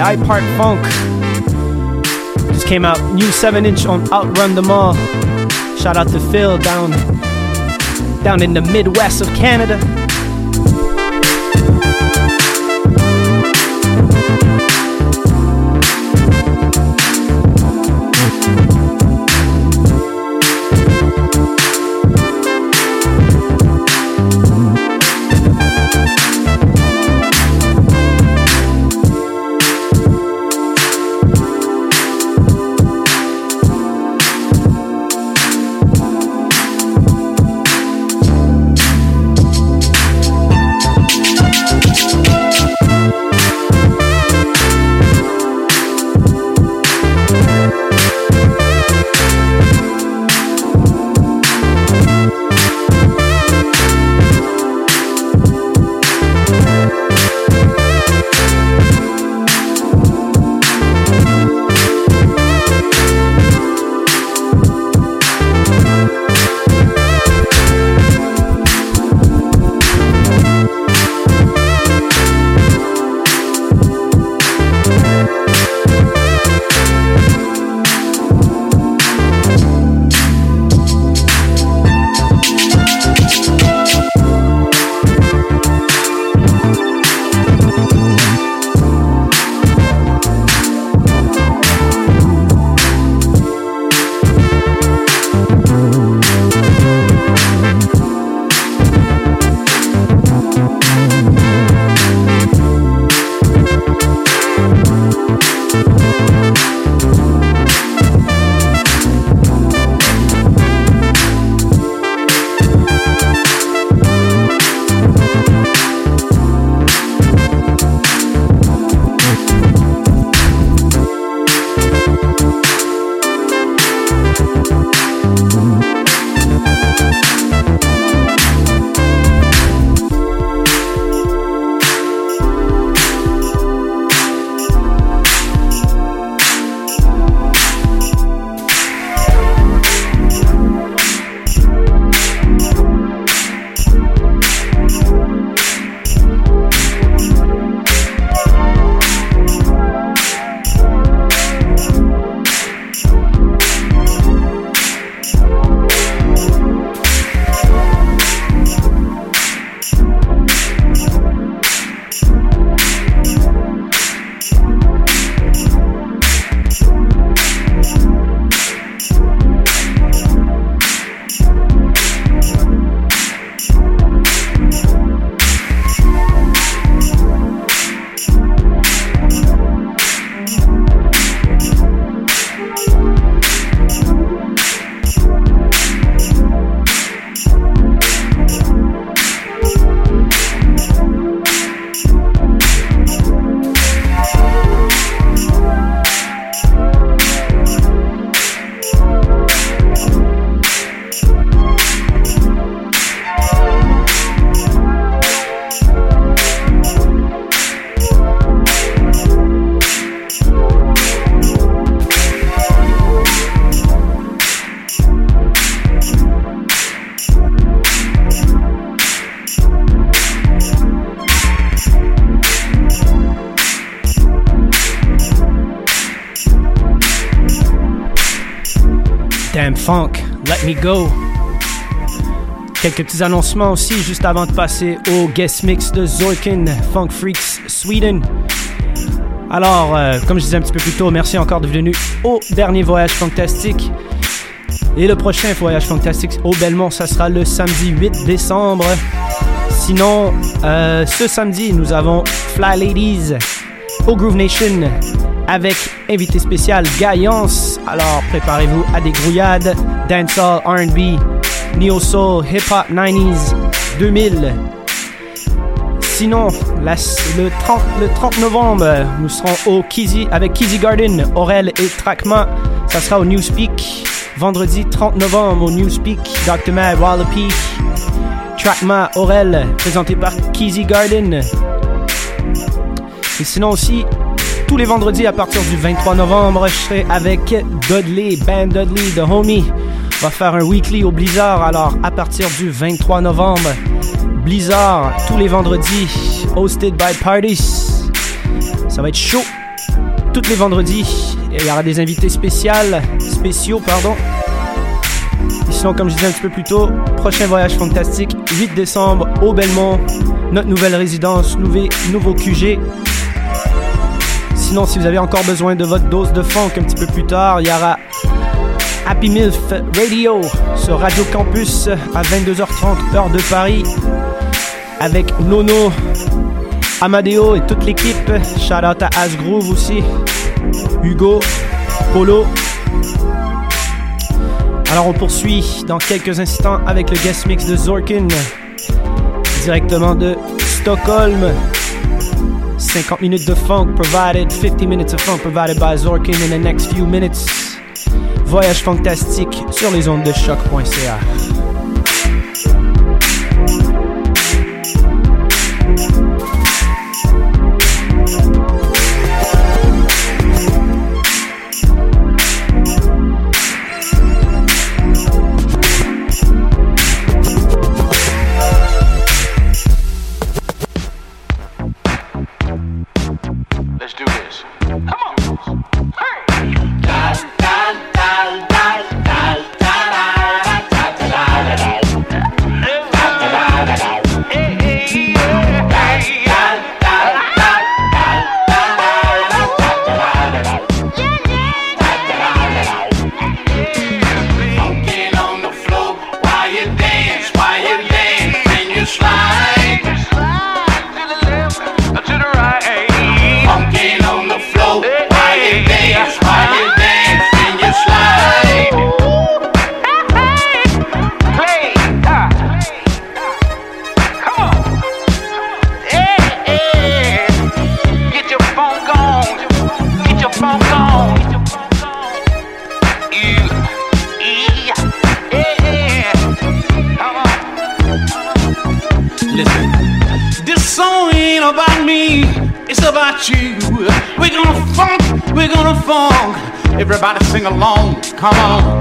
I 0.00 0.16
Park 0.16 0.42
Funk. 0.56 0.82
Just 2.52 2.66
came 2.66 2.84
out 2.84 2.98
new 3.14 3.30
7 3.30 3.66
inch 3.66 3.84
on 3.86 4.10
Outrun 4.12 4.54
the 4.54 4.62
Mall. 4.62 4.94
Shout 5.76 5.96
out 5.96 6.08
to 6.08 6.20
Phil 6.30 6.58
down 6.58 6.90
down 8.22 8.42
in 8.42 8.52
the 8.52 8.60
Midwest 8.60 9.20
of 9.20 9.28
Canada. 9.28 9.78
Quelques 232.96 233.08
petits 233.08 233.22
annoncements 233.22 233.70
aussi 233.70 233.94
juste 234.02 234.24
avant 234.24 234.46
de 234.46 234.52
passer 234.52 234.98
au 235.12 235.28
guest 235.28 235.62
mix 235.62 235.92
de 235.92 236.04
Zorkin, 236.06 236.64
Funk 236.92 237.10
Freaks 237.10 237.60
Sweden. 237.68 238.20
Alors, 239.48 239.94
euh, 239.94 240.18
comme 240.26 240.40
je 240.40 240.44
disais 240.44 240.56
un 240.56 240.60
petit 240.60 240.72
peu 240.72 240.80
plus 240.80 240.92
tôt, 240.92 241.08
merci 241.12 241.38
encore 241.38 241.60
de 241.60 241.68
venir 241.68 241.94
au 242.24 242.40
dernier 242.50 242.82
voyage 242.82 243.12
fantastique. 243.12 243.92
Et 244.96 245.06
le 245.06 245.14
prochain 245.14 245.52
voyage 245.52 245.86
fantastique 245.86 246.32
au 246.42 246.52
Belmont, 246.56 246.90
ça 246.90 247.06
sera 247.06 247.28
le 247.28 247.44
samedi 247.44 247.90
8 247.90 248.24
décembre. 248.26 248.86
Sinon, 249.70 250.34
euh, 250.64 251.06
ce 251.06 251.28
samedi, 251.28 251.72
nous 251.72 251.92
avons 251.92 252.24
Fly 252.26 252.86
Ladies 252.86 253.34
au 254.08 254.16
Groove 254.16 254.34
Nation 254.34 254.90
avec 255.46 255.76
invité 256.08 256.40
spécial 256.40 256.84
Gaillance. 256.98 257.78
Alors 257.86 258.22
préparez-vous 258.30 258.84
à 258.92 259.00
des 259.00 259.12
grouillades, 259.12 259.76
dancehall, 260.08 260.60
R&B, 260.64 261.20
neo 261.76 261.98
soul, 262.00 262.44
hip 262.44 262.70
hop 262.70 262.86
90s, 262.90 263.54
2000. 263.98 264.54
Sinon, 266.00 266.48
le, 266.82 267.48
30, 267.60 267.80
le 268.00 268.08
30 268.08 268.38
novembre, 268.40 269.06
nous 269.20 269.28
serons 269.28 269.56
au 269.66 269.82
Kizzy 269.82 270.28
avec 270.30 270.52
Kizzy 270.52 270.78
Garden, 270.78 271.24
Aurel 271.34 271.68
et 271.68 271.88
Trackma. 271.96 272.48
Ça 272.88 273.00
sera 273.00 273.20
au 273.20 273.24
Newspeak. 273.24 274.04
Vendredi 274.36 274.84
30 274.84 275.16
novembre 275.16 275.66
au 275.66 275.70
Newspeak, 275.70 276.18
Dr. 276.46 276.72
Mad, 276.72 276.98
Wallopy, 276.98 277.48
Trackma, 278.58 279.10
Aurel, 279.16 279.66
présenté 279.78 280.16
par 280.16 280.32
Kizzy 280.52 280.84
Garden. 280.84 281.42
Et 283.40 283.44
sinon 283.44 283.70
aussi, 283.70 284.04
tous 284.66 284.76
les 284.76 284.84
vendredis 284.84 285.26
à 285.26 285.32
partir 285.32 285.62
du 285.62 285.76
23 285.76 286.14
novembre, 286.14 286.68
je 286.68 286.74
serai 286.74 287.06
avec 287.10 287.40
Dudley, 287.88 288.36
Band 288.46 288.68
Dudley, 288.68 289.10
The 289.14 289.30
Homie. 289.30 289.64
Va 290.20 290.28
faire 290.28 290.54
un 290.54 290.62
weekly 290.62 291.02
au 291.02 291.10
Blizzard. 291.10 291.62
Alors, 291.62 291.94
à 292.02 292.10
partir 292.10 292.46
du 292.58 292.68
23 292.68 293.22
novembre, 293.22 293.70
Blizzard, 294.44 295.14
tous 295.26 295.38
les 295.38 295.48
vendredis, 295.48 296.44
hosted 296.54 296.94
by 296.94 297.14
Parties. 297.22 298.10
Ça 298.90 299.00
va 299.00 299.08
être 299.08 299.16
chaud. 299.16 299.42
Tous 300.34 300.42
les 300.46 300.56
vendredis, 300.56 301.38
il 301.50 301.64
y 301.64 301.70
aura 301.70 301.82
des 301.82 302.00
invités 302.00 302.28
spéciales, 302.28 303.00
spéciaux, 303.18 303.80
pardon. 303.80 304.14
Et 305.68 305.72
sinon, 305.72 305.94
comme 305.94 306.10
je 306.10 306.16
disais 306.16 306.26
un 306.26 306.32
petit 306.32 306.42
peu 306.42 306.50
plus 306.50 306.64
tôt, 306.64 306.90
prochain 307.16 307.46
voyage 307.46 307.72
fantastique, 307.72 308.36
8 308.58 308.74
décembre 308.74 309.26
au 309.40 309.54
Belmont, 309.54 309.98
notre 310.52 310.68
nouvelle 310.68 310.96
résidence, 310.96 311.56
nouveau, 311.56 311.88
nouveau 312.12 312.34
QG. 312.34 312.78
Sinon, 314.54 314.84
si 314.84 314.98
vous 314.98 315.06
avez 315.06 315.18
encore 315.18 315.44
besoin 315.44 315.76
de 315.76 315.84
votre 315.86 316.10
dose 316.10 316.32
de 316.34 316.42
funk 316.42 316.72
un 316.76 316.82
petit 316.82 316.94
peu 316.94 317.06
plus 317.06 317.24
tard, 317.24 317.62
il 317.62 317.68
y 317.68 317.70
aura 317.70 317.96
Happy 319.10 319.28
Milf 319.28 319.58
Radio 319.96 320.40
sur 320.76 321.00
Radio 321.00 321.24
Campus 321.32 321.88
à 322.14 322.22
22h30 322.22 323.16
heure 323.16 323.28
de 323.28 323.40
Paris 323.50 323.82
avec 325.00 325.36
Nono, 325.40 325.92
Amadeo 327.00 327.56
et 327.56 327.60
toute 327.66 327.84
l'équipe. 327.84 328.30
Shout 328.56 328.86
out 328.86 329.02
à 329.02 329.10
Asgroove 329.20 329.68
aussi, 329.68 330.04
Hugo, 331.02 331.40
Polo. 332.12 332.46
Alors 334.92 335.08
on 335.08 335.12
poursuit 335.12 335.82
dans 335.88 335.98
quelques 335.98 336.38
instants 336.38 336.78
avec 336.86 337.10
le 337.10 337.16
guest 337.16 337.46
mix 337.46 337.66
de 337.66 337.74
Zorkin 337.74 338.28
directement 339.64 340.14
de 340.14 340.36
Stockholm. 340.60 341.52
50 342.78 343.20
minutes 343.20 343.46
de 343.48 343.54
funk 343.56 343.88
provided, 343.96 344.52
50 344.52 344.86
minutes 344.86 345.12
of 345.14 345.20
funk 345.20 345.38
provided 345.38 345.80
by 345.80 345.96
Zorkin 345.96 346.40
in 346.44 346.50
the 346.50 346.62
next 346.62 346.92
few 346.92 347.04
minutes. 347.04 347.69
Voyage 348.50 348.82
fantastique 348.82 349.62
sur 349.70 349.92
les 349.92 350.08
ondes 350.08 350.24
de 350.24 350.32
choc.ca. 350.32 351.49
sing 437.60 437.66
along, 437.66 438.22
come 438.38 438.54
on. 438.54 438.99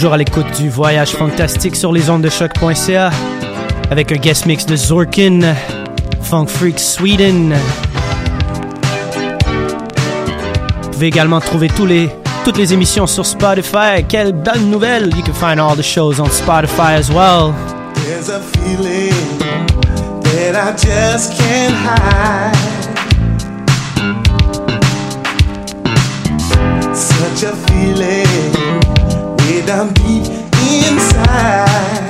Toujours 0.00 0.14
à 0.14 0.16
l'écoute 0.16 0.50
du 0.58 0.70
voyage 0.70 1.10
fantastique 1.10 1.76
sur 1.76 1.92
les 1.92 2.08
ondes 2.08 2.22
de 2.22 2.30
choc.ca 2.30 3.10
avec 3.90 4.10
un 4.10 4.16
guest 4.16 4.46
mix 4.46 4.64
de 4.64 4.74
Zorkin, 4.74 5.40
Funk 6.22 6.46
Freak 6.46 6.78
Sweden. 6.80 7.54
Vous 10.80 10.90
pouvez 10.90 11.08
également 11.08 11.38
trouver 11.38 11.68
tous 11.68 11.84
les, 11.84 12.08
toutes 12.46 12.56
les 12.56 12.72
émissions 12.72 13.06
sur 13.06 13.26
Spotify. 13.26 14.02
Quelle 14.08 14.32
bonne 14.32 14.70
nouvelle! 14.70 15.14
You 15.14 15.22
can 15.22 15.34
find 15.34 15.60
all 15.60 15.76
the 15.76 15.82
shows 15.82 16.18
on 16.18 16.30
Spotify 16.30 16.94
as 16.94 17.10
well. 17.10 17.52
There's 18.06 18.30
a 18.30 18.40
feeling 18.40 19.12
that 20.22 20.56
I 20.56 20.72
just 20.78 21.38
can't 21.38 21.74
hide. 21.74 22.56
Such 26.94 27.42
a 27.42 27.54
feeling 27.54 28.89
that 29.50 29.70
I'm 29.70 29.92
deep 29.94 30.26
inside. 30.84 32.09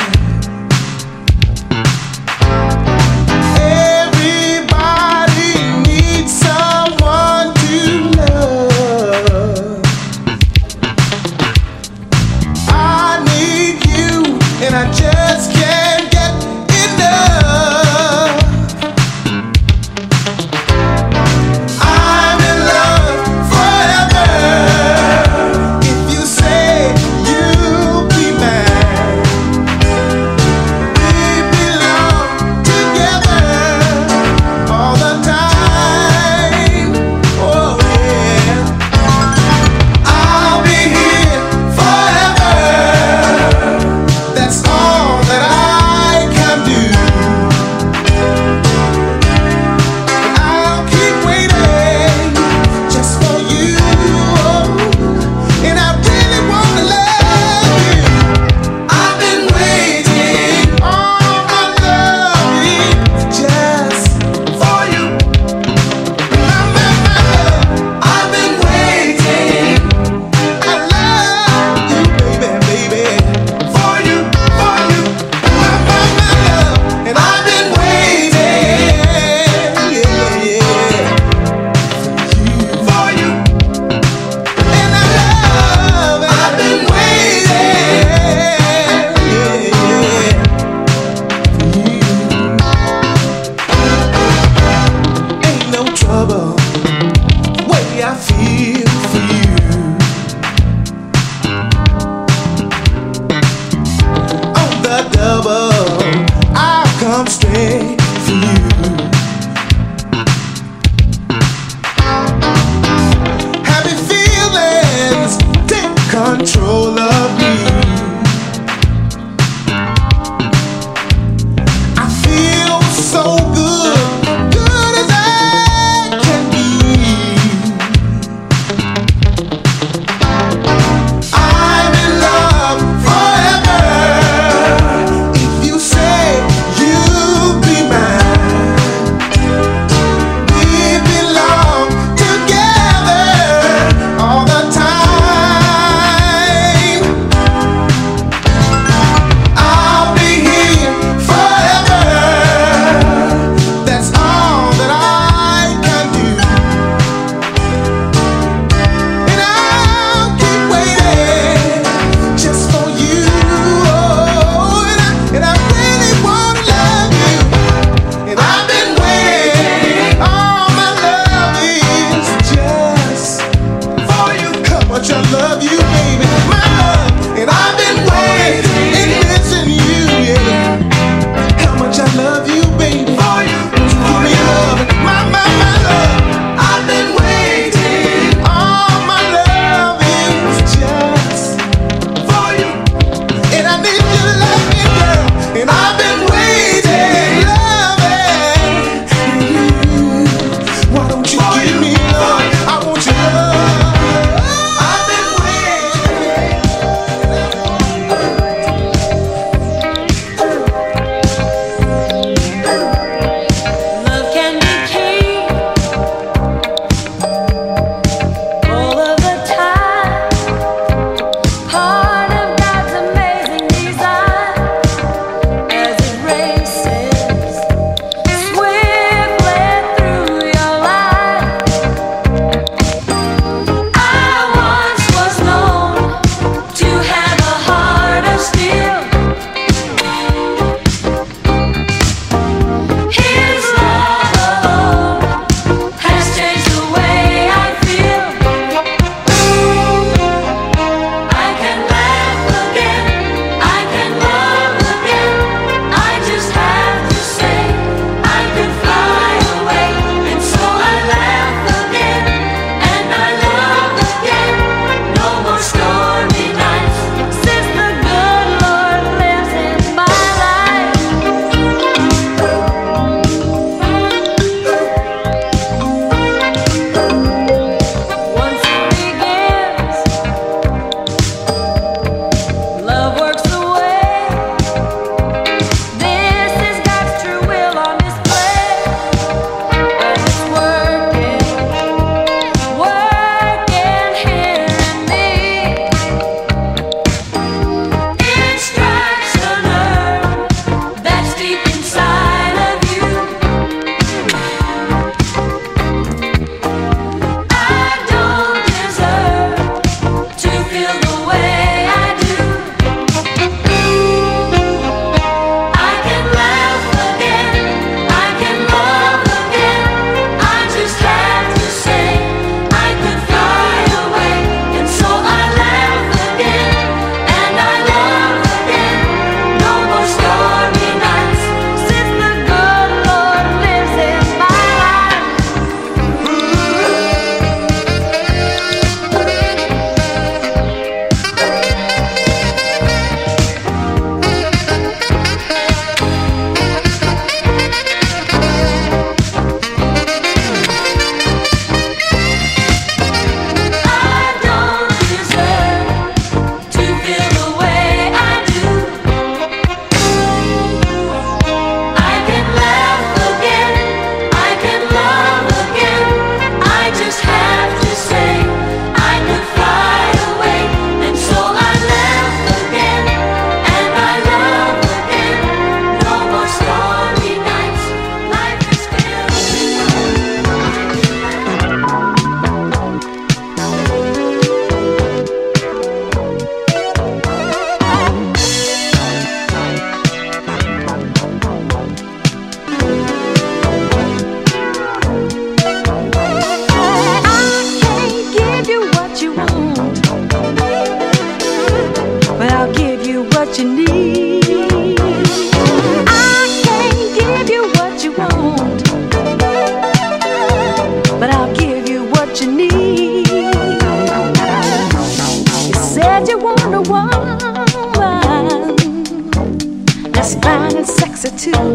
fine 420.50 420.76
and 420.76 420.86
sexy 420.86 421.30
too. 421.44 421.66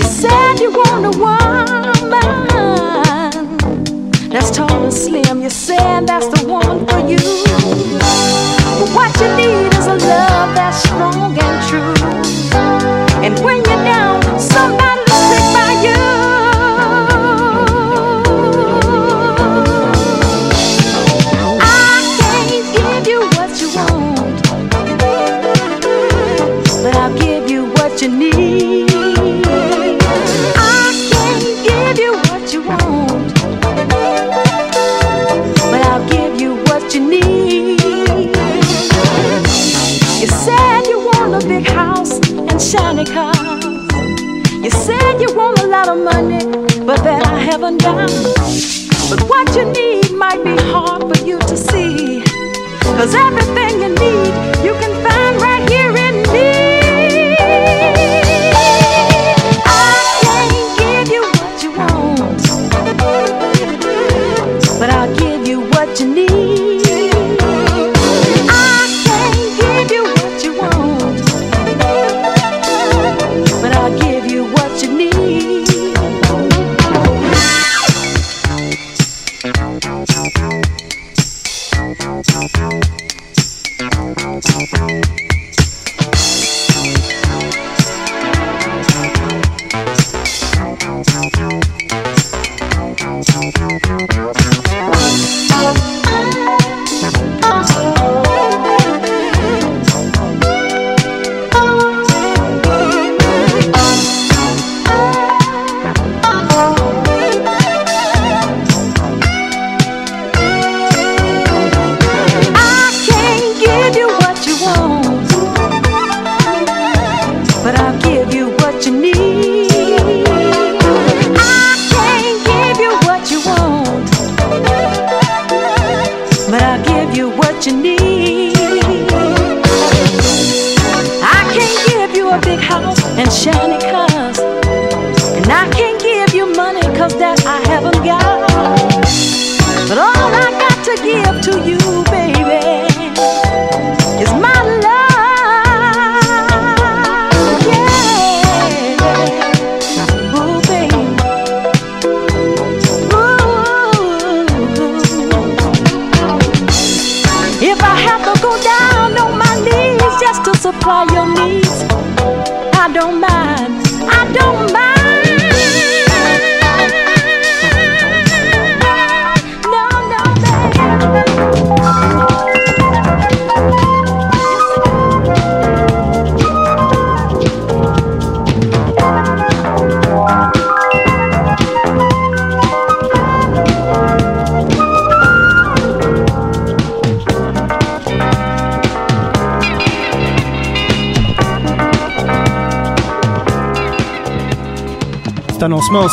You 0.00 0.08
said 0.20 0.54
you 0.64 0.70
want 0.80 1.04
a 1.10 1.14
woman 1.24 1.92
that's 4.32 4.50
tall 4.56 4.84
and 4.84 4.92
slim. 4.92 5.42
You 5.42 5.50
said 5.50 6.06
that's 6.06 6.28
the 6.34 6.40
one 6.48 6.78
for 6.86 7.00
you. 7.12 7.22
But 8.78 8.90
what 8.96 9.10
you 9.20 9.28
need 9.40 9.70
is 9.78 9.86
a 9.86 9.96
love 10.12 10.50
that's 10.56 10.78
strong 10.82 11.36
and 11.46 11.58
true. 11.68 11.94
And 13.24 13.34
when 13.44 13.56
you're 13.56 13.84
down, 13.92 14.40
somebody. 14.40 14.91
said 44.92 45.20
you 45.20 45.34
want 45.34 45.58
a 45.60 45.66
lot 45.66 45.88
of 45.88 45.98
money, 45.98 46.44
but 46.84 46.98
that 47.04 47.22
I 47.26 47.38
haven't 47.38 47.78
got. 47.82 48.10
But 49.10 49.20
what 49.30 49.46
you 49.56 49.64
need 49.72 50.12
might 50.12 50.42
be 50.44 50.56
hard 50.72 51.00
for 51.10 51.24
you 51.24 51.38
to 51.38 51.56
see. 51.56 52.22
Cause 52.98 53.14
everything 53.14 53.72
you 53.82 53.90
need, 54.04 54.32
you 54.66 54.74
can 54.82 54.92
find 55.06 55.34
right 55.40 55.64
here 55.68 55.94
in 56.06 56.14
me. 56.32 56.61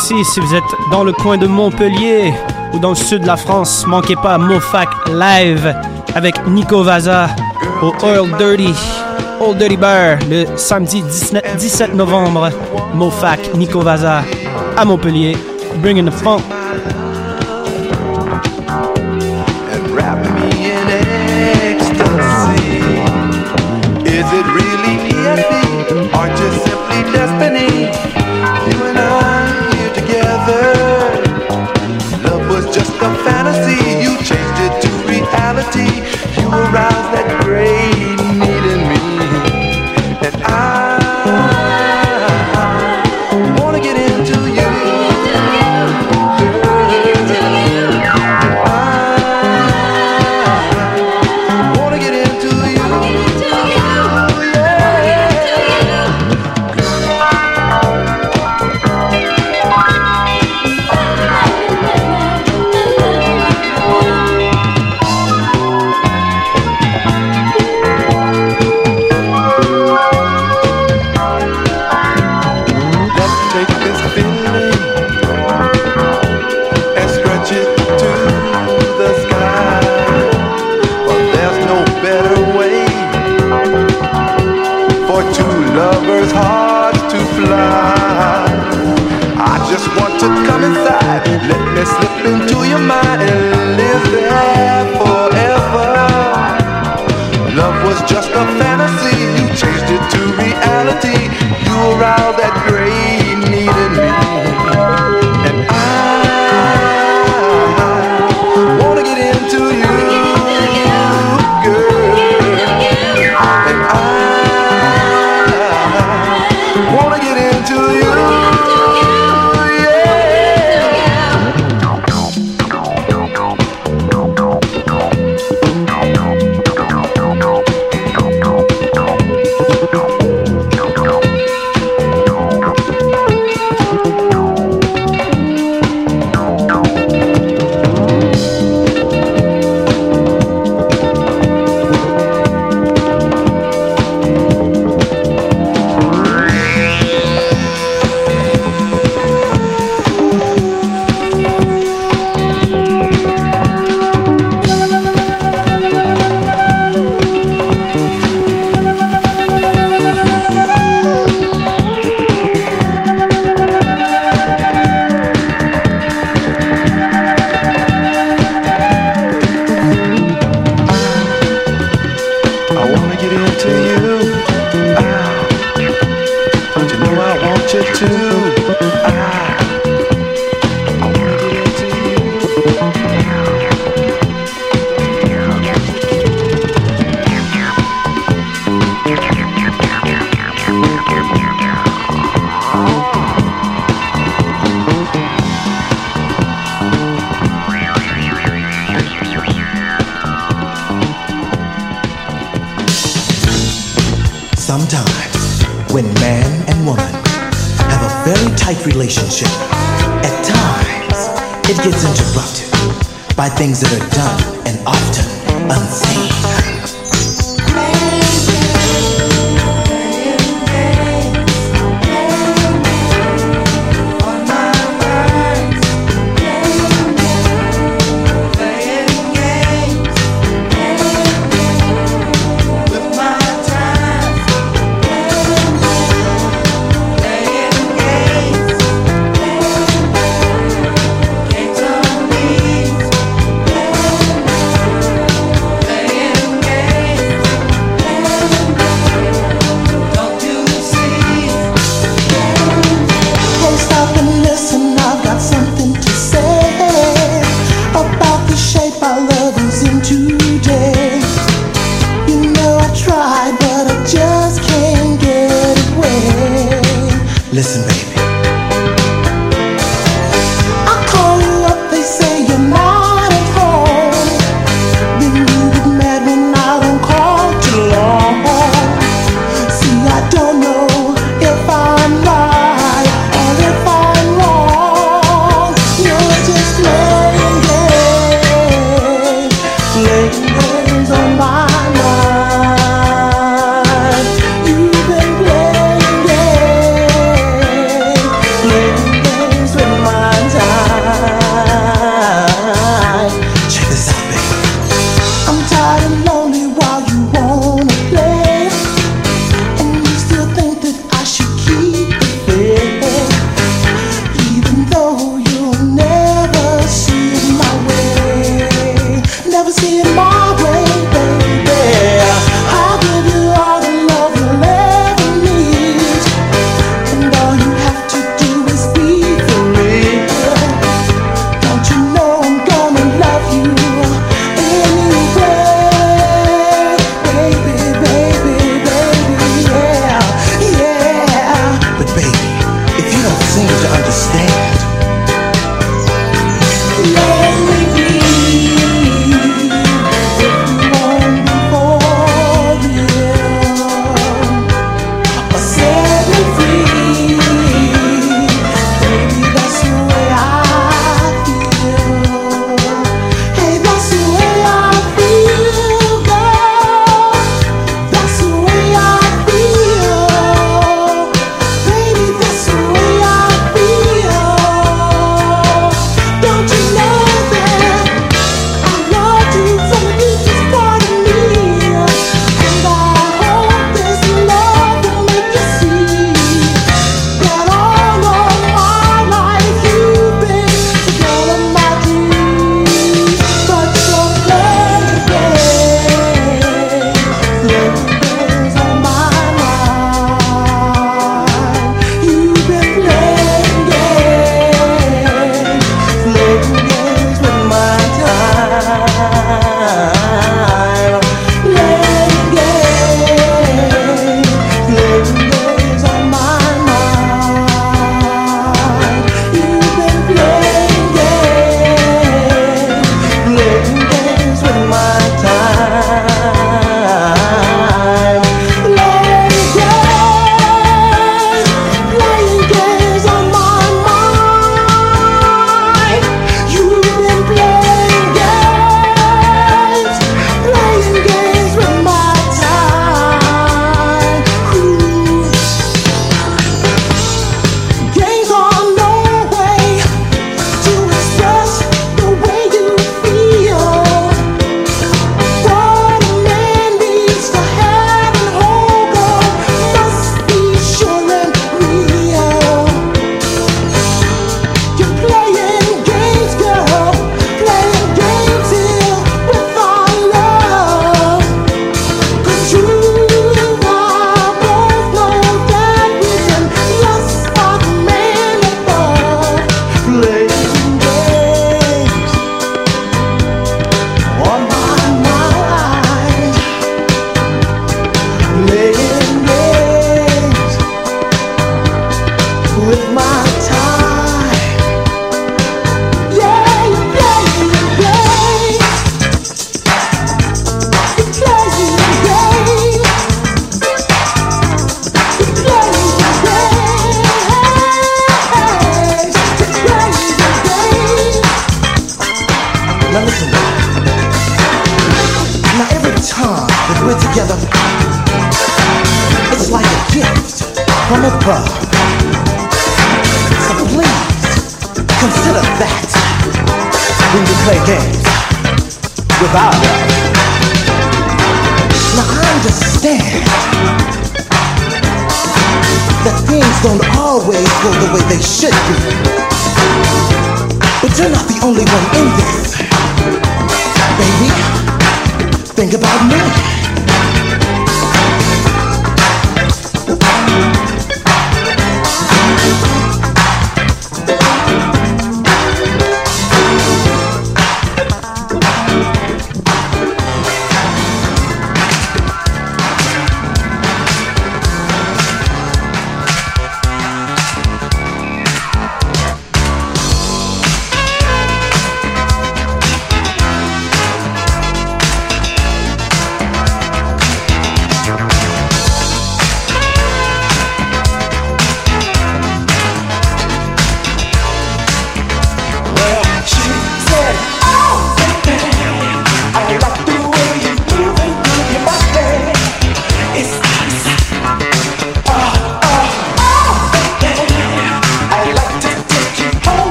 si 0.00 0.40
vous 0.40 0.54
êtes 0.54 0.64
dans 0.90 1.04
le 1.04 1.12
coin 1.12 1.36
de 1.36 1.46
Montpellier 1.46 2.32
ou 2.72 2.78
dans 2.78 2.90
le 2.90 2.94
sud 2.94 3.22
de 3.22 3.26
la 3.26 3.36
France, 3.36 3.84
manquez 3.86 4.16
pas 4.16 4.38
MoFac 4.38 4.88
Live 5.08 5.74
avec 6.14 6.46
Nico 6.46 6.82
Vaza 6.82 7.28
au 7.82 7.92
Oil 8.02 8.30
Dirty, 8.38 8.74
Old 9.40 9.58
Dirty 9.58 9.76
Bear, 9.76 10.18
le 10.30 10.46
samedi 10.56 11.02
17 11.02 11.94
novembre. 11.94 12.50
MoFac, 12.94 13.54
Nico 13.54 13.80
Vaza 13.80 14.22
à 14.76 14.84
Montpellier. 14.84 15.36
Bringin' 15.82 16.06
the 16.06 16.12
funk. 16.12 16.59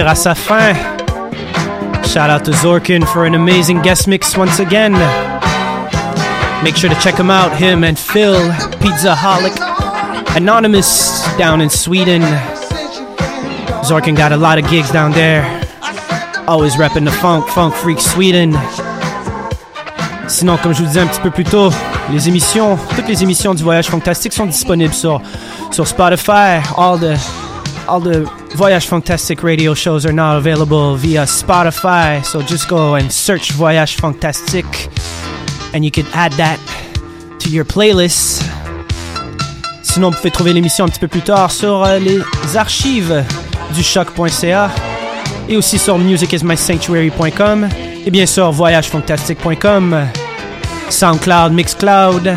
Tire 0.00 0.08
à 0.08 0.14
sa 0.14 0.34
fin. 0.34 0.74
Shout 2.04 2.30
out 2.30 2.44
to 2.44 2.52
Zorkin 2.52 3.04
for 3.06 3.26
an 3.26 3.34
amazing 3.34 3.82
guest 3.82 4.08
mix 4.08 4.34
once 4.34 4.58
again. 4.58 4.92
Make 6.64 6.76
sure 6.76 6.88
to 6.88 6.98
check 7.00 7.16
him 7.16 7.30
out, 7.30 7.52
him 7.52 7.84
and 7.84 7.98
Phil, 7.98 8.40
Pizza 8.80 9.14
Holic, 9.14 9.54
Anonymous 10.36 11.22
down 11.36 11.60
in 11.60 11.68
Sweden. 11.68 12.22
Zorkin 13.82 14.16
got 14.16 14.32
a 14.32 14.36
lot 14.36 14.58
of 14.58 14.70
gigs 14.70 14.90
down 14.90 15.12
there. 15.12 15.44
Always 16.48 16.76
repping 16.76 17.04
the 17.04 17.12
funk, 17.12 17.46
funk 17.48 17.74
freak 17.74 18.00
Sweden. 18.00 18.54
Sinon, 20.28 20.56
comme 20.62 20.72
je 20.72 20.80
vous 20.80 20.86
disais 20.86 21.00
un 21.00 21.08
petit 21.08 21.20
peu 21.20 21.30
plus 21.30 21.44
tôt, 21.44 21.70
les 22.10 22.26
émissions, 22.26 22.78
toutes 22.96 23.08
les 23.08 23.22
émissions 23.22 23.54
du 23.54 23.62
Voyage 23.62 23.88
Fantastique 23.88 24.32
sont 24.32 24.46
disponibles 24.46 24.94
sur, 24.94 25.20
sur 25.70 25.86
Spotify. 25.86 26.62
All 26.76 26.98
the, 26.98 27.18
all 27.86 28.00
the 28.00 28.39
Voyage 28.54 28.86
Fantastic 28.86 29.42
radio 29.42 29.74
shows 29.74 30.04
are 30.04 30.12
now 30.12 30.36
available 30.36 30.96
via 30.96 31.22
Spotify. 31.24 32.24
So 32.24 32.42
just 32.42 32.68
go 32.68 32.94
and 32.96 33.10
search 33.10 33.52
Voyage 33.52 33.96
Fantastique 33.96 34.88
and 35.72 35.84
you 35.84 35.90
can 35.90 36.06
add 36.12 36.32
that 36.32 36.58
to 37.40 37.48
your 37.48 37.64
playlist. 37.64 38.42
Sinon, 39.82 40.10
vous 40.10 40.16
pouvez 40.16 40.30
trouver 40.30 40.52
l'émission 40.52 40.84
un 40.84 40.88
petit 40.88 41.00
peu 41.00 41.08
plus 41.08 41.22
tard 41.22 41.50
sur 41.50 41.84
euh, 41.84 41.98
les 41.98 42.20
archives 42.56 43.24
du 43.74 43.82
choc.ca 43.82 44.70
et 45.48 45.56
aussi 45.56 45.78
sur 45.78 45.98
musicismysanctuary.com 45.98 47.68
et 48.04 48.10
bien 48.10 48.26
sûr 48.26 48.50
voyagefantastique.com, 48.52 50.06
SoundCloud, 50.88 51.52
Mixcloud. 51.52 52.36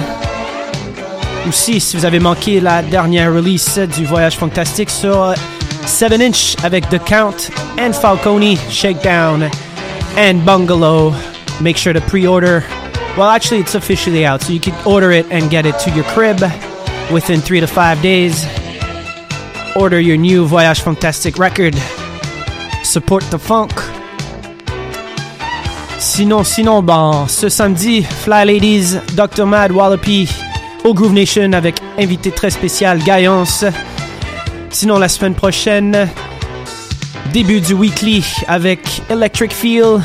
Aussi, 1.48 1.80
si 1.80 1.98
vous 1.98 2.06
avez 2.06 2.20
manqué 2.20 2.60
la 2.60 2.82
dernière 2.82 3.34
release 3.34 3.78
du 3.98 4.06
Voyage 4.06 4.38
Fantastique 4.38 4.90
sur 4.90 5.34
7 5.88 6.22
Inch 6.22 6.56
avec 6.64 6.90
The 6.90 7.00
Count 7.00 7.50
and 7.78 7.94
Falcone, 7.94 8.56
Shakedown 8.70 9.44
and 10.18 10.46
Bungalow, 10.46 11.14
make 11.62 11.78
sure 11.78 11.94
to 11.94 12.02
pre-order. 12.02 12.64
Well, 13.18 13.30
actually, 13.30 13.60
it's 13.62 13.76
officially 13.76 14.26
out, 14.26 14.42
so 14.42 14.54
you 14.54 14.60
can 14.60 14.74
order 14.86 15.12
it 15.12 15.26
and 15.32 15.50
get 15.50 15.66
it 15.66 15.78
to 15.80 15.92
your 15.92 16.04
crib 16.06 16.40
within 17.12 17.42
three 17.42 17.60
to 17.60 17.68
five 17.68 18.02
days. 18.02 18.46
Order 19.76 20.00
your 20.00 20.18
new 20.18 20.46
Voyage 20.46 20.82
Fantastic 20.82 21.38
record. 21.38 21.76
Support 22.84 23.24
the 23.32 23.40
funk. 23.40 23.72
Sinon, 26.00 26.44
sinon, 26.44 26.82
bon, 26.82 27.28
ce 27.28 27.50
samedi, 27.50 28.04
Fly 28.04 28.46
Ladies, 28.46 28.96
Dr. 29.16 29.46
Mad 29.46 29.72
Wallopy 29.72 30.28
au 30.84 30.94
Groove 30.94 31.14
Nation 31.14 31.54
avec 31.54 31.76
invité 31.98 32.32
très 32.32 32.50
spécial 32.50 33.00
Gaillance. 33.00 33.66
Sinon, 34.74 34.98
la 34.98 35.08
semaine 35.08 35.36
prochaine, 35.36 36.10
début 37.32 37.62
du 37.62 37.76
weekly 37.76 38.26
avec 38.48 39.04
Electric 39.08 39.54
Feel, 39.54 40.02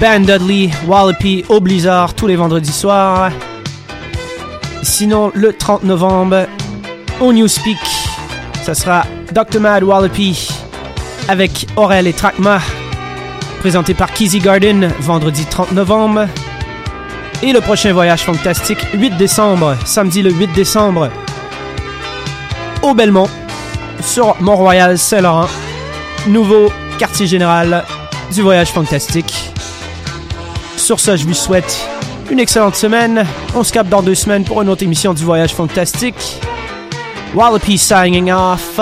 Band 0.00 0.20
Dudley, 0.20 0.70
Wallopy 0.86 1.44
au 1.50 1.60
Blizzard 1.60 2.14
tous 2.14 2.26
les 2.26 2.34
vendredis 2.34 2.72
soirs. 2.72 3.30
Sinon, 4.82 5.30
le 5.34 5.52
30 5.52 5.84
novembre, 5.84 6.46
au 7.20 7.30
Newspeak, 7.30 7.76
ça 8.62 8.72
sera 8.72 9.04
Dr. 9.32 9.60
Mad 9.60 9.84
Wallopy 9.84 10.48
avec 11.28 11.66
Aurel 11.76 12.06
et 12.06 12.14
Trakma, 12.14 12.60
présenté 13.60 13.92
par 13.92 14.10
Kizzy 14.12 14.38
Garden, 14.38 14.90
vendredi 15.00 15.44
30 15.44 15.72
novembre. 15.72 16.26
Et 17.42 17.52
le 17.52 17.60
prochain 17.60 17.92
voyage 17.92 18.22
fantastique, 18.22 18.80
8 18.94 19.18
décembre, 19.18 19.76
samedi 19.84 20.22
le 20.22 20.32
8 20.32 20.54
décembre, 20.54 21.10
au 22.82 22.94
Belmont, 22.94 23.28
sur 24.00 24.36
Mont-Royal 24.40 24.98
Saint-Laurent, 24.98 25.48
nouveau 26.26 26.70
quartier 26.98 27.26
général 27.26 27.84
du 28.32 28.42
voyage 28.42 28.70
fantastique. 28.70 29.52
Sur 30.76 31.00
ce, 31.00 31.16
je 31.16 31.24
vous 31.24 31.34
souhaite 31.34 31.88
une 32.30 32.38
excellente 32.38 32.76
semaine. 32.76 33.24
On 33.54 33.62
se 33.62 33.72
capte 33.72 33.88
dans 33.88 34.02
deux 34.02 34.14
semaines 34.14 34.44
pour 34.44 34.62
une 34.62 34.68
autre 34.68 34.82
émission 34.82 35.14
du 35.14 35.24
voyage 35.24 35.54
fantastique. 35.54 36.40
Wallopy 37.34 37.78
signing 37.78 38.30
off. 38.30 38.80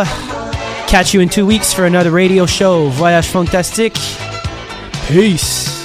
Catch 0.89 1.15
you 1.15 1.21
in 1.21 1.29
two 1.29 1.47
weeks 1.47 1.73
for 1.73 1.85
another 1.85 2.13
radio 2.13 2.47
show. 2.47 2.89
Voyage 2.89 3.27
fantastique. 3.27 3.99
Peace. 5.09 5.76